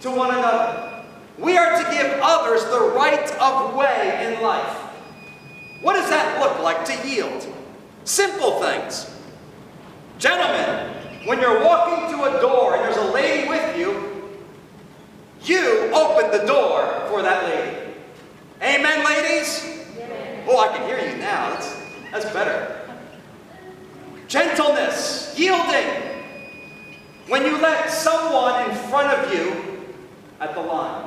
to 0.00 0.10
one 0.10 0.30
another. 0.30 1.04
We 1.38 1.56
are 1.56 1.82
to 1.82 1.90
give 1.90 2.18
others 2.22 2.64
the 2.64 2.92
right 2.96 3.30
of 3.40 3.74
way 3.74 4.26
in 4.26 4.42
life. 4.42 4.76
What 5.82 5.94
does 5.94 6.10
that 6.10 6.40
look 6.40 6.58
like 6.60 6.84
to 6.86 7.08
yield? 7.08 7.46
Simple 8.04 8.60
things. 8.60 9.14
Gentlemen, 10.18 10.97
when 11.24 11.40
you're 11.40 11.64
walking 11.64 12.16
to 12.16 12.24
a 12.24 12.40
door 12.40 12.76
and 12.76 12.84
there's 12.84 12.96
a 12.96 13.12
lady 13.12 13.48
with 13.48 13.78
you, 13.78 14.38
you 15.42 15.90
open 15.94 16.30
the 16.30 16.46
door 16.46 17.06
for 17.08 17.22
that 17.22 17.44
lady. 17.44 17.94
Amen, 18.62 19.04
ladies? 19.04 19.64
Oh, 20.46 20.58
I 20.58 20.76
can 20.76 20.86
hear 20.86 20.98
you 20.98 21.16
now. 21.18 21.50
That's, 21.50 21.76
that's 22.10 22.32
better. 22.32 22.80
Gentleness, 24.26 25.34
yielding. 25.38 25.86
When 27.28 27.44
you 27.44 27.60
let 27.60 27.90
someone 27.90 28.70
in 28.70 28.76
front 28.88 29.08
of 29.08 29.32
you 29.32 29.86
at 30.40 30.54
the 30.54 30.60
line, 30.60 31.06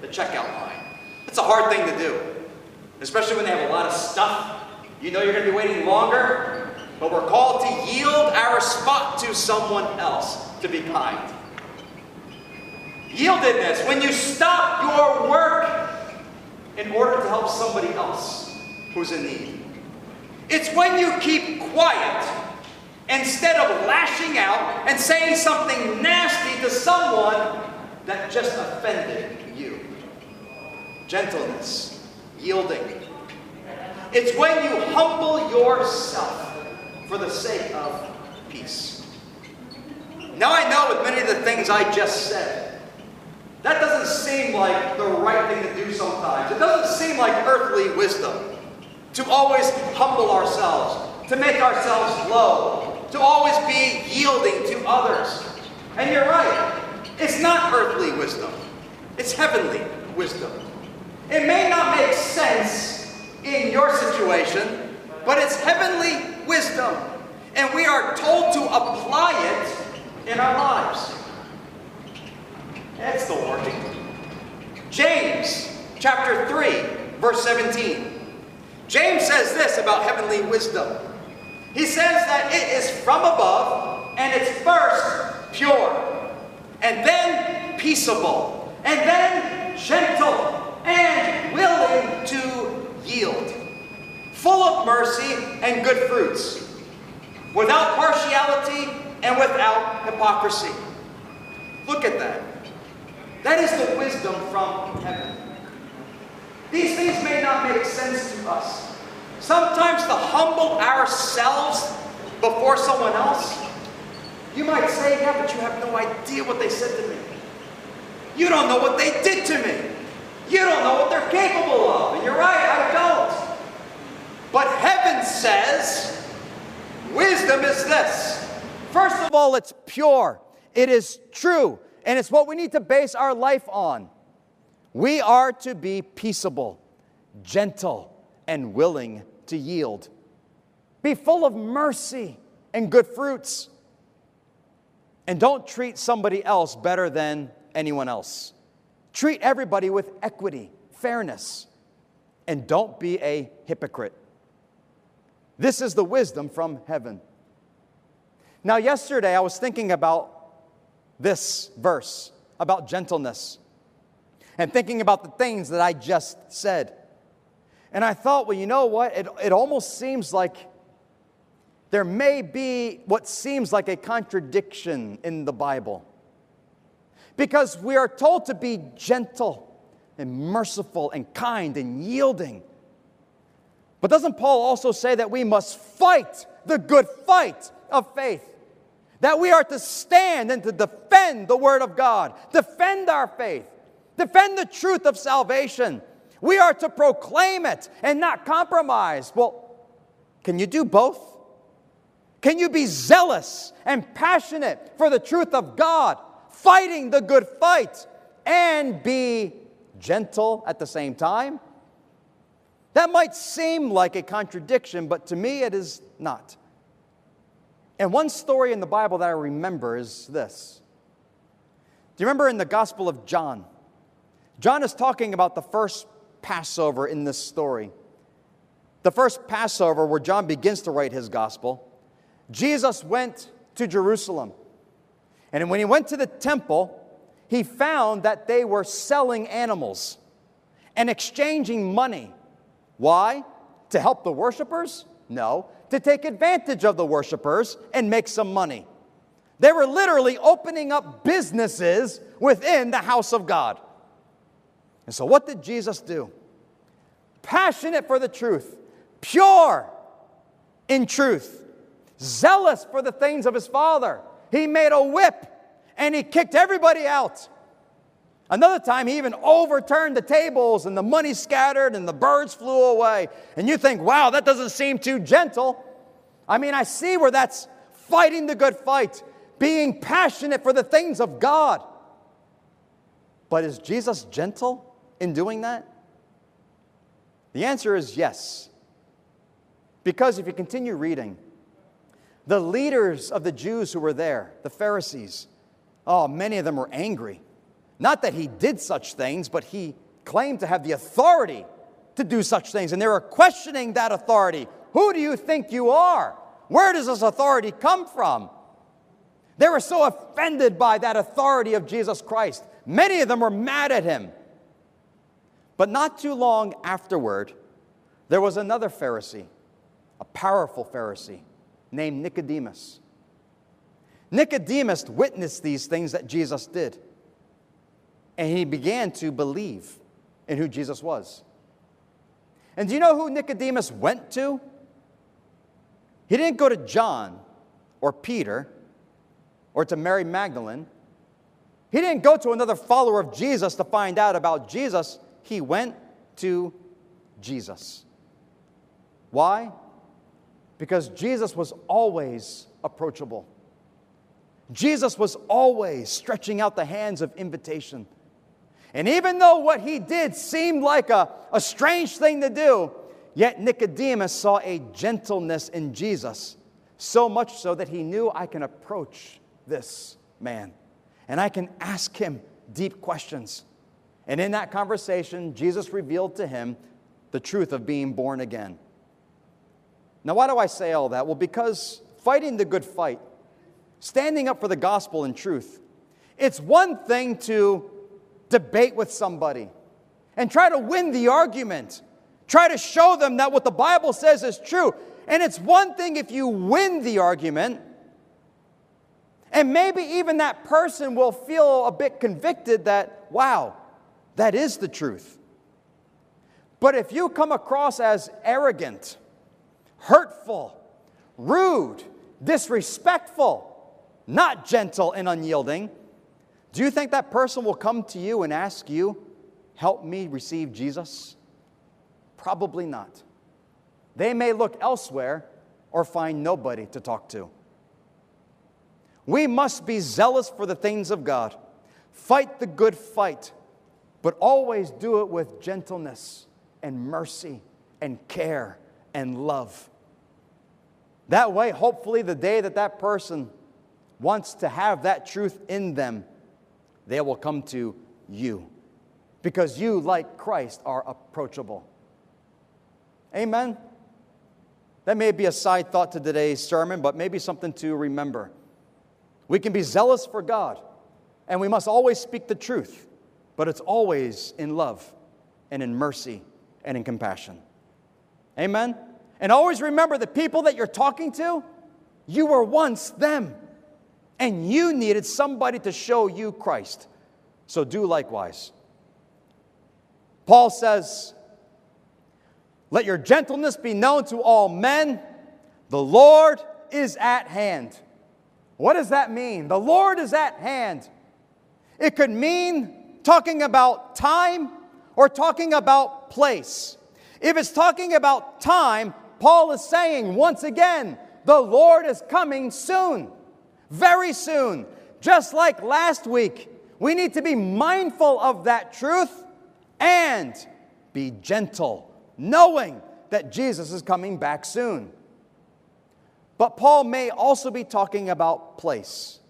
the 0.00 0.08
checkout 0.08 0.48
line, 0.60 0.96
it's 1.26 1.38
a 1.38 1.42
hard 1.42 1.70
thing 1.70 1.86
to 1.86 1.98
do, 1.98 2.18
especially 3.00 3.36
when 3.36 3.44
they 3.44 3.50
have 3.50 3.68
a 3.68 3.72
lot 3.72 3.86
of 3.86 3.92
stuff. 3.92 4.64
You 5.00 5.10
know 5.10 5.22
you're 5.22 5.32
going 5.32 5.44
to 5.44 5.50
be 5.50 5.56
waiting 5.56 5.86
longer, 5.86 6.59
but 7.00 7.10
we're 7.10 7.26
called 7.26 7.62
to 7.62 7.92
yield 7.92 8.32
our 8.34 8.60
spot 8.60 9.18
to 9.18 9.34
someone 9.34 9.84
else 9.98 10.50
to 10.60 10.68
be 10.68 10.82
kind. 10.82 11.34
Yieldedness, 13.08 13.88
when 13.88 14.02
you 14.02 14.12
stop 14.12 14.82
your 14.82 15.30
work 15.30 15.90
in 16.76 16.92
order 16.92 17.16
to 17.22 17.28
help 17.28 17.48
somebody 17.48 17.88
else 17.94 18.54
who's 18.92 19.12
in 19.12 19.24
need. 19.24 19.64
It's 20.50 20.72
when 20.74 20.98
you 20.98 21.12
keep 21.20 21.60
quiet 21.72 22.28
instead 23.08 23.56
of 23.56 23.86
lashing 23.86 24.38
out 24.38 24.86
and 24.86 25.00
saying 25.00 25.36
something 25.36 26.02
nasty 26.02 26.62
to 26.62 26.70
someone 26.70 27.60
that 28.04 28.30
just 28.30 28.56
offended 28.56 29.38
you. 29.56 29.80
Gentleness, 31.08 32.06
yielding. 32.38 33.00
It's 34.12 34.36
when 34.36 34.64
you 34.64 34.80
humble 34.92 35.50
yourself 35.50 36.49
for 37.10 37.18
the 37.18 37.28
sake 37.28 37.74
of 37.74 38.08
peace. 38.50 39.04
Now 40.36 40.52
I 40.54 40.70
know 40.70 40.94
with 40.94 41.04
many 41.04 41.20
of 41.20 41.26
the 41.26 41.42
things 41.42 41.68
I 41.68 41.92
just 41.92 42.28
said, 42.28 42.80
that 43.64 43.80
doesn't 43.80 44.06
seem 44.06 44.54
like 44.54 44.96
the 44.96 45.06
right 45.06 45.52
thing 45.52 45.74
to 45.74 45.84
do 45.84 45.92
sometimes. 45.92 46.52
It 46.52 46.60
doesn't 46.60 46.96
seem 46.96 47.18
like 47.18 47.34
earthly 47.48 47.90
wisdom 47.96 48.56
to 49.14 49.28
always 49.28 49.68
humble 49.94 50.30
ourselves, 50.30 51.28
to 51.28 51.34
make 51.34 51.60
ourselves 51.60 52.30
low, 52.30 53.04
to 53.10 53.18
always 53.18 53.58
be 53.66 54.02
yielding 54.08 54.70
to 54.70 54.86
others. 54.86 55.44
And 55.96 56.12
you're 56.12 56.26
right, 56.26 56.80
it's 57.18 57.42
not 57.42 57.72
earthly 57.72 58.12
wisdom, 58.12 58.52
it's 59.18 59.32
heavenly 59.32 59.82
wisdom. 60.14 60.52
It 61.28 61.44
may 61.44 61.68
not 61.68 61.96
make 61.96 62.12
sense 62.12 63.20
in 63.42 63.72
your 63.72 63.92
situation, 63.96 64.79
but 65.24 65.38
it's 65.38 65.56
heavenly 65.56 66.46
wisdom. 66.46 66.94
And 67.56 67.74
we 67.74 67.86
are 67.86 68.16
told 68.16 68.52
to 68.54 68.62
apply 68.62 69.32
it 69.34 70.30
in 70.32 70.38
our 70.38 70.54
lives. 70.54 71.14
That's 72.96 73.26
the 73.26 73.34
warning. 73.34 73.74
James 74.90 75.76
chapter 75.98 76.48
3, 76.48 77.18
verse 77.20 77.42
17. 77.42 78.06
James 78.88 79.26
says 79.26 79.54
this 79.54 79.78
about 79.78 80.02
heavenly 80.02 80.42
wisdom. 80.50 80.96
He 81.72 81.86
says 81.86 82.26
that 82.26 82.52
it 82.52 82.76
is 82.76 82.90
from 83.04 83.20
above, 83.20 84.14
and 84.18 84.40
it's 84.40 84.50
first 84.62 85.52
pure, 85.52 86.34
and 86.82 87.06
then 87.06 87.78
peaceable, 87.78 88.74
and 88.84 88.98
then 89.00 89.78
gentle 89.78 90.80
and 90.84 91.54
willing 91.54 92.26
to 92.26 92.86
yield, 93.04 93.54
full 94.40 94.62
of 94.62 94.86
mercy 94.86 95.34
and 95.62 95.84
good 95.84 96.08
fruits, 96.08 96.66
without 97.54 97.96
partiality 97.96 98.90
and 99.22 99.36
without 99.38 100.04
hypocrisy. 100.04 100.72
Look 101.86 102.04
at 102.04 102.18
that. 102.18 102.42
That 103.42 103.58
is 103.60 103.70
the 103.72 103.96
wisdom 103.98 104.34
from 104.50 105.02
heaven. 105.02 105.36
These 106.70 106.96
things 106.96 107.22
may 107.24 107.42
not 107.42 107.68
make 107.68 107.84
sense 107.84 108.34
to 108.36 108.50
us. 108.50 108.96
Sometimes 109.40 110.02
to 110.04 110.14
humble 110.14 110.78
ourselves 110.78 111.90
before 112.40 112.76
someone 112.76 113.12
else, 113.12 113.58
you 114.54 114.64
might 114.64 114.88
say, 114.88 115.20
Yeah, 115.20 115.40
but 115.40 115.52
you 115.54 115.60
have 115.60 115.78
no 115.84 115.96
idea 115.96 116.44
what 116.44 116.58
they 116.58 116.68
said 116.68 116.96
to 117.02 117.08
me. 117.08 117.16
You 118.36 118.48
don't 118.48 118.68
know 118.68 118.78
what 118.78 118.96
they 118.96 119.22
did 119.22 119.44
to 119.46 119.58
me. 119.58 119.90
You 120.48 120.58
don't 120.58 120.82
know 120.82 120.94
what 120.94 121.10
they're 121.10 121.30
capable 121.30 121.88
of. 121.88 122.14
And 122.14 122.24
you're 122.24 122.36
right, 122.36 122.56
I 122.56 122.92
don't. 122.92 123.29
But 124.52 124.66
heaven 124.68 125.24
says, 125.24 126.26
wisdom 127.12 127.60
is 127.60 127.84
this. 127.84 128.48
First 128.90 129.16
of 129.22 129.34
all, 129.34 129.54
it's 129.54 129.72
pure, 129.86 130.40
it 130.74 130.88
is 130.88 131.20
true, 131.30 131.78
and 132.04 132.18
it's 132.18 132.30
what 132.30 132.48
we 132.48 132.56
need 132.56 132.72
to 132.72 132.80
base 132.80 133.14
our 133.14 133.34
life 133.34 133.68
on. 133.68 134.08
We 134.92 135.20
are 135.20 135.52
to 135.52 135.74
be 135.76 136.02
peaceable, 136.02 136.82
gentle, 137.42 138.12
and 138.48 138.74
willing 138.74 139.22
to 139.46 139.56
yield. 139.56 140.08
Be 141.02 141.14
full 141.14 141.44
of 141.44 141.54
mercy 141.54 142.36
and 142.74 142.90
good 142.90 143.06
fruits. 143.06 143.68
And 145.28 145.38
don't 145.38 145.64
treat 145.64 145.96
somebody 145.96 146.44
else 146.44 146.74
better 146.74 147.08
than 147.08 147.52
anyone 147.74 148.08
else. 148.08 148.52
Treat 149.12 149.40
everybody 149.42 149.90
with 149.90 150.10
equity, 150.22 150.72
fairness, 150.92 151.68
and 152.48 152.66
don't 152.66 152.98
be 152.98 153.20
a 153.22 153.48
hypocrite. 153.66 154.12
This 155.60 155.82
is 155.82 155.94
the 155.94 156.02
wisdom 156.02 156.48
from 156.48 156.80
heaven. 156.86 157.20
Now, 158.64 158.78
yesterday 158.78 159.36
I 159.36 159.40
was 159.40 159.58
thinking 159.58 159.92
about 159.92 160.38
this 161.20 161.70
verse 161.76 162.32
about 162.58 162.88
gentleness 162.88 163.58
and 164.56 164.72
thinking 164.72 165.02
about 165.02 165.22
the 165.22 165.28
things 165.30 165.68
that 165.68 165.82
I 165.82 165.92
just 165.92 166.38
said. 166.50 166.94
And 167.92 168.02
I 168.02 168.14
thought, 168.14 168.46
well, 168.46 168.56
you 168.56 168.66
know 168.66 168.86
what? 168.86 169.14
It, 169.14 169.28
it 169.44 169.52
almost 169.52 169.98
seems 169.98 170.32
like 170.32 170.56
there 171.90 172.04
may 172.04 172.40
be 172.40 173.02
what 173.04 173.28
seems 173.28 173.70
like 173.70 173.90
a 173.90 173.96
contradiction 173.96 175.18
in 175.24 175.44
the 175.44 175.52
Bible. 175.52 176.06
Because 177.36 177.76
we 177.76 177.96
are 177.96 178.08
told 178.08 178.46
to 178.46 178.54
be 178.54 178.80
gentle 178.96 179.78
and 180.16 180.38
merciful 180.38 181.10
and 181.10 181.32
kind 181.34 181.76
and 181.76 182.02
yielding. 182.02 182.62
But 184.00 184.10
doesn't 184.10 184.38
Paul 184.38 184.62
also 184.62 184.92
say 184.92 185.14
that 185.14 185.30
we 185.30 185.44
must 185.44 185.78
fight 185.78 186.46
the 186.64 186.78
good 186.78 187.06
fight 187.26 187.70
of 187.90 188.14
faith? 188.14 188.42
That 189.20 189.38
we 189.38 189.50
are 189.50 189.64
to 189.64 189.78
stand 189.78 190.50
and 190.50 190.62
to 190.62 190.72
defend 190.72 191.48
the 191.48 191.56
Word 191.56 191.82
of 191.82 191.96
God, 191.96 192.34
defend 192.52 193.10
our 193.10 193.28
faith, 193.28 193.66
defend 194.16 194.56
the 194.56 194.64
truth 194.64 195.04
of 195.04 195.18
salvation. 195.18 196.00
We 196.40 196.58
are 196.58 196.72
to 196.74 196.88
proclaim 196.88 197.66
it 197.66 197.90
and 198.02 198.18
not 198.18 198.46
compromise. 198.46 199.32
Well, 199.34 199.76
can 200.42 200.58
you 200.58 200.66
do 200.66 200.86
both? 200.86 201.20
Can 202.40 202.58
you 202.58 202.70
be 202.70 202.86
zealous 202.86 203.74
and 203.84 204.14
passionate 204.14 204.94
for 204.96 205.10
the 205.10 205.18
truth 205.18 205.52
of 205.52 205.76
God 205.76 206.16
fighting 206.50 207.10
the 207.10 207.20
good 207.20 207.46
fight, 207.58 208.06
and 208.44 209.02
be 209.02 209.52
gentle 209.98 210.64
at 210.66 210.78
the 210.78 210.86
same 210.86 211.14
time? 211.14 211.60
That 212.92 213.10
might 213.10 213.34
seem 213.34 213.90
like 213.90 214.16
a 214.16 214.22
contradiction, 214.22 215.06
but 215.06 215.26
to 215.28 215.36
me 215.36 215.62
it 215.62 215.74
is 215.74 216.02
not. 216.18 216.56
And 217.98 218.12
one 218.12 218.28
story 218.28 218.72
in 218.72 218.80
the 218.80 218.86
Bible 218.86 219.18
that 219.18 219.28
I 219.28 219.32
remember 219.32 219.96
is 219.96 220.26
this. 220.26 220.80
Do 222.16 222.22
you 222.22 222.26
remember 222.26 222.48
in 222.48 222.56
the 222.56 222.64
Gospel 222.64 223.08
of 223.08 223.26
John? 223.26 223.64
John 224.58 224.82
is 224.82 224.92
talking 224.92 225.34
about 225.34 225.54
the 225.54 225.62
first 225.62 226.06
Passover 226.42 227.06
in 227.06 227.24
this 227.24 227.38
story. 227.38 227.90
The 229.02 229.10
first 229.10 229.46
Passover, 229.46 230.06
where 230.06 230.20
John 230.20 230.46
begins 230.46 230.82
to 230.82 230.90
write 230.90 231.12
his 231.12 231.28
Gospel, 231.28 231.86
Jesus 232.50 233.04
went 233.04 233.50
to 233.76 233.86
Jerusalem. 233.86 234.52
And 235.52 235.70
when 235.70 235.78
he 235.78 235.84
went 235.84 236.08
to 236.08 236.16
the 236.16 236.26
temple, 236.26 236.96
he 237.48 237.62
found 237.62 238.22
that 238.24 238.46
they 238.46 238.64
were 238.64 238.84
selling 238.84 239.48
animals 239.48 240.18
and 240.96 241.08
exchanging 241.08 241.94
money. 241.94 242.32
Why? 243.00 243.42
To 243.90 243.98
help 243.98 244.22
the 244.22 244.30
worshipers? 244.30 245.06
No, 245.28 245.66
to 245.90 245.98
take 245.98 246.24
advantage 246.24 246.84
of 246.84 246.96
the 246.96 247.06
worshipers 247.06 247.76
and 247.92 248.08
make 248.08 248.28
some 248.28 248.52
money. 248.52 248.86
They 249.58 249.72
were 249.72 249.86
literally 249.86 250.38
opening 250.38 250.92
up 250.92 251.24
businesses 251.24 252.20
within 252.38 252.90
the 252.90 252.98
house 252.98 253.32
of 253.32 253.46
God. 253.46 253.80
And 255.06 255.14
so, 255.14 255.24
what 255.24 255.46
did 255.46 255.62
Jesus 255.62 256.00
do? 256.00 256.30
Passionate 257.42 258.06
for 258.06 258.18
the 258.18 258.28
truth, 258.28 258.76
pure 259.20 259.90
in 260.88 261.06
truth, 261.06 261.64
zealous 262.20 262.86
for 262.90 263.02
the 263.02 263.12
things 263.12 263.46
of 263.46 263.54
his 263.54 263.66
Father 263.66 264.20
he 264.50 264.66
made 264.66 264.92
a 264.92 265.02
whip 265.02 265.46
and 265.96 266.14
he 266.14 266.22
kicked 266.22 266.54
everybody 266.54 267.06
out. 267.06 267.48
Another 268.50 268.84
time, 268.84 269.06
he 269.06 269.16
even 269.16 269.32
overturned 269.34 270.16
the 270.16 270.22
tables 270.22 270.84
and 270.84 270.96
the 270.96 271.02
money 271.04 271.34
scattered 271.34 271.94
and 271.94 272.06
the 272.06 272.12
birds 272.12 272.52
flew 272.52 272.90
away. 272.90 273.28
And 273.56 273.68
you 273.68 273.78
think, 273.78 274.00
wow, 274.00 274.30
that 274.30 274.44
doesn't 274.44 274.70
seem 274.70 274.98
too 274.98 275.20
gentle. 275.20 275.84
I 276.48 276.58
mean, 276.58 276.74
I 276.74 276.82
see 276.82 277.16
where 277.16 277.30
that's 277.30 277.68
fighting 277.92 278.46
the 278.46 278.56
good 278.56 278.76
fight, 278.76 279.22
being 279.60 280.00
passionate 280.00 280.64
for 280.64 280.72
the 280.72 280.82
things 280.82 281.20
of 281.20 281.38
God. 281.38 281.80
But 283.48 283.62
is 283.62 283.78
Jesus 283.78 284.24
gentle 284.24 284.96
in 285.20 285.32
doing 285.32 285.60
that? 285.60 285.86
The 287.52 287.64
answer 287.64 287.94
is 287.94 288.16
yes. 288.16 288.68
Because 290.02 290.38
if 290.38 290.46
you 290.48 290.52
continue 290.52 290.96
reading, 290.96 291.36
the 292.48 292.58
leaders 292.58 293.30
of 293.30 293.44
the 293.44 293.52
Jews 293.52 293.92
who 293.92 294.00
were 294.00 294.12
there, 294.12 294.54
the 294.64 294.70
Pharisees, 294.70 295.46
oh, 296.04 296.26
many 296.26 296.58
of 296.58 296.64
them 296.64 296.76
were 296.76 296.88
angry. 296.90 297.42
Not 298.00 298.22
that 298.22 298.34
he 298.34 298.48
did 298.48 298.80
such 298.80 299.14
things, 299.14 299.48
but 299.48 299.62
he 299.62 299.94
claimed 300.24 300.60
to 300.60 300.66
have 300.66 300.82
the 300.82 300.92
authority 300.92 301.64
to 302.16 302.24
do 302.24 302.42
such 302.42 302.72
things. 302.72 302.92
And 302.92 303.00
they 303.00 303.06
were 303.06 303.20
questioning 303.20 303.92
that 303.92 304.10
authority. 304.10 304.66
Who 304.92 305.12
do 305.12 305.20
you 305.20 305.36
think 305.36 305.70
you 305.70 305.90
are? 305.90 306.36
Where 306.68 306.92
does 306.92 307.06
this 307.06 307.22
authority 307.22 307.70
come 307.72 308.06
from? 308.08 308.50
They 309.58 309.68
were 309.68 309.80
so 309.80 310.04
offended 310.04 310.78
by 310.78 310.96
that 310.98 311.16
authority 311.16 311.74
of 311.74 311.86
Jesus 311.86 312.22
Christ. 312.22 312.64
Many 312.86 313.20
of 313.20 313.28
them 313.28 313.40
were 313.40 313.50
mad 313.50 313.92
at 313.92 314.02
him. 314.02 314.30
But 315.76 315.90
not 315.90 316.18
too 316.18 316.34
long 316.34 316.74
afterward, 316.82 317.52
there 318.28 318.40
was 318.40 318.56
another 318.56 318.88
Pharisee, 318.88 319.46
a 320.20 320.24
powerful 320.24 320.88
Pharisee 320.90 321.40
named 321.92 322.22
Nicodemus. 322.22 323.00
Nicodemus 324.30 325.04
witnessed 325.08 325.62
these 325.62 325.86
things 325.86 326.12
that 326.12 326.26
Jesus 326.26 326.66
did, 326.66 326.98
and 328.40 328.56
he 328.56 328.64
began 328.64 329.12
to 329.12 329.30
believe 329.30 329.96
in 330.48 330.58
who 330.58 330.66
Jesus 330.66 331.02
was. 331.02 331.44
And 332.76 332.88
do 332.88 332.94
you 332.94 333.00
know 333.00 333.14
who 333.14 333.30
Nicodemus 333.30 333.92
went 333.92 334.32
to? 334.32 334.60
He 336.26 336.36
didn't 336.36 336.56
go 336.56 336.68
to 336.68 336.76
John 336.76 337.38
or 338.00 338.12
Peter 338.12 338.66
or 339.74 339.84
to 339.84 339.94
Mary 339.94 340.24
Magdalene. 340.24 340.86
He 341.92 342.00
didn't 342.00 342.22
go 342.22 342.36
to 342.36 342.50
another 342.50 342.74
follower 342.74 343.20
of 343.20 343.32
Jesus 343.32 343.74
to 343.76 343.84
find 343.84 344.18
out 344.18 344.34
about 344.34 344.68
Jesus. 344.68 345.18
He 345.42 345.60
went 345.60 345.94
to 346.36 346.72
Jesus. 347.40 348.04
Why? 349.30 349.70
because 350.80 351.10
Jesus 351.10 351.54
was 351.54 351.74
always 351.88 352.66
approachable. 352.82 353.46
Jesus 354.72 355.18
was 355.18 355.36
always 355.46 356.08
stretching 356.08 356.62
out 356.62 356.74
the 356.74 356.86
hands 356.86 357.20
of 357.20 357.36
invitation. 357.36 358.06
And 358.92 359.08
even 359.08 359.38
though 359.38 359.58
what 359.58 359.80
he 359.80 359.98
did 359.98 360.34
seemed 360.34 360.82
like 360.82 361.10
a, 361.10 361.30
a 361.52 361.60
strange 361.60 362.16
thing 362.18 362.40
to 362.40 362.50
do, 362.50 362.90
yet 363.34 363.60
Nicodemus 363.60 364.32
saw 364.32 364.58
a 364.58 364.80
gentleness 364.92 365.68
in 365.68 365.94
Jesus, 365.94 366.56
so 366.96 367.28
much 367.28 367.58
so 367.58 367.74
that 367.74 367.88
he 367.88 368.02
knew 368.02 368.30
I 368.34 368.46
can 368.46 368.62
approach 368.62 369.40
this 369.66 370.16
man 370.40 370.72
and 371.28 371.40
I 371.40 371.48
can 371.48 371.68
ask 371.80 372.16
him 372.16 372.40
deep 372.72 373.00
questions. 373.00 373.64
And 374.26 374.40
in 374.40 374.50
that 374.52 374.70
conversation, 374.70 375.54
Jesus 375.54 375.92
revealed 375.92 376.36
to 376.36 376.46
him 376.46 376.76
the 377.30 377.40
truth 377.40 377.72
of 377.72 377.86
being 377.86 378.12
born 378.12 378.40
again. 378.40 378.78
Now, 380.24 380.34
why 380.34 380.48
do 380.48 380.58
I 380.58 380.66
say 380.66 380.92
all 380.92 381.08
that? 381.10 381.26
Well, 381.26 381.36
because 381.36 382.02
fighting 382.18 382.56
the 382.56 382.64
good 382.64 382.84
fight, 382.84 383.20
standing 384.00 384.48
up 384.48 384.60
for 384.60 384.68
the 384.68 384.76
gospel 384.76 385.24
and 385.24 385.34
truth, 385.36 385.80
It's 386.40 386.58
one 386.58 386.96
thing 387.04 387.36
to 387.38 387.90
debate 388.50 388.94
with 388.94 389.10
somebody 389.10 389.70
and 390.36 390.50
try 390.50 390.68
to 390.68 390.78
win 390.78 391.12
the 391.12 391.28
argument, 391.28 392.02
try 392.46 392.68
to 392.68 392.76
show 392.76 393.16
them 393.16 393.38
that 393.38 393.50
what 393.50 393.64
the 393.64 393.70
Bible 393.70 394.12
says 394.12 394.42
is 394.42 394.58
true. 394.58 394.94
And 395.26 395.42
it's 395.42 395.58
one 395.58 395.94
thing 395.94 396.16
if 396.16 396.30
you 396.30 396.48
win 396.48 397.02
the 397.02 397.18
argument, 397.18 397.80
and 399.52 399.72
maybe 399.72 400.02
even 400.02 400.36
that 400.36 400.64
person 400.64 401.14
will 401.14 401.32
feel 401.32 401.86
a 401.86 401.92
bit 401.92 402.20
convicted 402.20 402.84
that, 402.84 403.26
wow, 403.30 403.76
that 404.36 404.54
is 404.54 404.76
the 404.76 404.88
truth. 404.88 405.38
But 406.78 406.94
if 406.94 407.12
you 407.12 407.28
come 407.28 407.52
across 407.52 408.00
as 408.00 408.30
arrogant, 408.44 409.18
hurtful, 409.98 410.80
rude, 411.36 412.02
disrespectful, 412.42 413.66
not 414.26 414.64
gentle 414.64 415.12
and 415.12 415.28
unyielding, 415.28 415.90
do 416.72 416.82
you 416.82 416.90
think 416.90 417.10
that 417.10 417.30
person 417.30 417.64
will 417.64 417.74
come 417.74 418.04
to 418.04 418.18
you 418.18 418.42
and 418.42 418.52
ask 418.52 418.88
you, 418.88 419.26
Help 419.80 420.04
me 420.04 420.28
receive 420.28 420.72
Jesus? 420.74 421.36
Probably 422.36 422.84
not. 422.84 423.22
They 424.14 424.34
may 424.34 424.52
look 424.52 424.76
elsewhere 424.82 425.46
or 425.90 426.04
find 426.04 426.42
nobody 426.42 426.84
to 426.92 427.00
talk 427.00 427.30
to. 427.30 427.48
We 429.24 429.46
must 429.46 429.86
be 429.86 430.00
zealous 430.00 430.50
for 430.50 430.66
the 430.66 430.74
things 430.74 431.10
of 431.10 431.24
God, 431.24 431.56
fight 432.12 432.60
the 432.60 432.66
good 432.66 432.94
fight, 432.94 433.52
but 434.20 434.36
always 434.38 434.90
do 434.90 435.22
it 435.22 435.28
with 435.28 435.62
gentleness 435.62 436.46
and 436.82 437.06
mercy 437.06 437.62
and 438.02 438.18
care 438.28 438.78
and 439.14 439.46
love. 439.46 439.88
That 441.30 441.54
way, 441.54 441.70
hopefully, 441.70 442.20
the 442.20 442.34
day 442.34 442.60
that 442.60 442.74
that 442.74 442.98
person 442.98 443.48
wants 444.18 444.52
to 444.56 444.68
have 444.68 445.04
that 445.04 445.24
truth 445.24 445.58
in 445.68 445.94
them, 445.94 446.26
they 447.10 447.20
will 447.20 447.36
come 447.36 447.62
to 447.64 447.96
you 448.28 448.70
because 449.42 449.80
you, 449.80 449.98
like 449.98 450.36
Christ, 450.36 450.80
are 450.86 451.02
approachable. 451.08 451.84
Amen? 453.34 453.76
That 455.06 455.16
may 455.16 455.32
be 455.32 455.46
a 455.46 455.52
side 455.52 455.90
thought 455.90 456.12
to 456.12 456.20
today's 456.20 456.62
sermon, 456.62 457.00
but 457.00 457.16
maybe 457.16 457.40
something 457.40 457.72
to 457.74 457.96
remember. 457.96 458.52
We 459.48 459.58
can 459.58 459.72
be 459.72 459.82
zealous 459.82 460.24
for 460.24 460.40
God, 460.40 460.80
and 461.48 461.60
we 461.60 461.66
must 461.66 461.88
always 461.88 462.20
speak 462.20 462.46
the 462.46 462.54
truth, 462.54 463.08
but 463.56 463.66
it's 463.66 463.80
always 463.80 464.54
in 464.56 464.76
love 464.76 465.12
and 465.72 465.82
in 465.82 465.92
mercy 465.92 466.42
and 466.84 466.96
in 466.96 467.02
compassion. 467.02 467.58
Amen? 468.56 468.96
And 469.40 469.50
always 469.50 469.82
remember 469.82 470.16
the 470.16 470.28
people 470.28 470.62
that 470.62 470.76
you're 470.76 470.86
talking 470.86 471.32
to, 471.32 471.64
you 472.28 472.46
were 472.46 472.62
once 472.62 473.10
them, 473.10 473.56
and 474.40 474.68
you 474.68 474.92
needed 474.94 475.24
somebody 475.26 475.78
to 475.80 475.92
show 475.92 476.26
you 476.26 476.50
Christ. 476.50 477.06
So 477.66 477.84
do 477.84 478.06
likewise. 478.06 478.72
Paul 480.46 480.70
says, 480.70 481.34
Let 482.90 483.04
your 483.04 483.18
gentleness 483.18 483.76
be 483.76 483.94
known 483.94 484.24
to 484.24 484.38
all 484.38 484.68
men. 484.68 485.20
The 485.90 486.02
Lord 486.02 486.60
is 486.90 487.16
at 487.20 487.46
hand. 487.46 487.96
What 488.78 488.94
does 488.94 489.10
that 489.10 489.30
mean? 489.30 489.68
The 489.68 489.78
Lord 489.78 490.18
is 490.18 490.32
at 490.32 490.54
hand. 490.54 491.08
It 491.98 492.16
could 492.16 492.30
mean 492.30 493.20
talking 493.22 493.62
about 493.62 494.16
time 494.16 494.70
or 495.16 495.28
talking 495.28 495.74
about 495.74 496.30
place. 496.30 496.96
If 497.42 497.56
it's 497.56 497.70
talking 497.70 498.14
about 498.14 498.60
time, 498.60 499.12
Paul 499.38 499.72
is 499.72 499.84
saying 499.84 500.34
once 500.34 500.62
again, 500.62 501.18
the 501.44 501.60
Lord 501.60 502.06
is 502.06 502.22
coming 502.28 502.70
soon, 502.70 503.30
very 503.90 504.32
soon. 504.32 504.86
Just 505.20 505.52
like 505.52 505.82
last 505.82 506.26
week, 506.26 506.68
we 506.98 507.14
need 507.14 507.34
to 507.34 507.42
be 507.42 507.54
mindful 507.54 508.40
of 508.40 508.64
that 508.64 508.92
truth 508.92 509.44
and 509.98 510.54
be 511.12 511.32
gentle, 511.42 512.14
knowing 512.38 513.02
that 513.30 513.52
Jesus 513.52 513.92
is 513.92 514.02
coming 514.02 514.38
back 514.38 514.64
soon. 514.64 515.10
But 516.56 516.76
Paul 516.76 517.04
may 517.04 517.30
also 517.30 517.70
be 517.70 517.84
talking 517.84 518.30
about 518.30 518.78
place. 518.78 519.40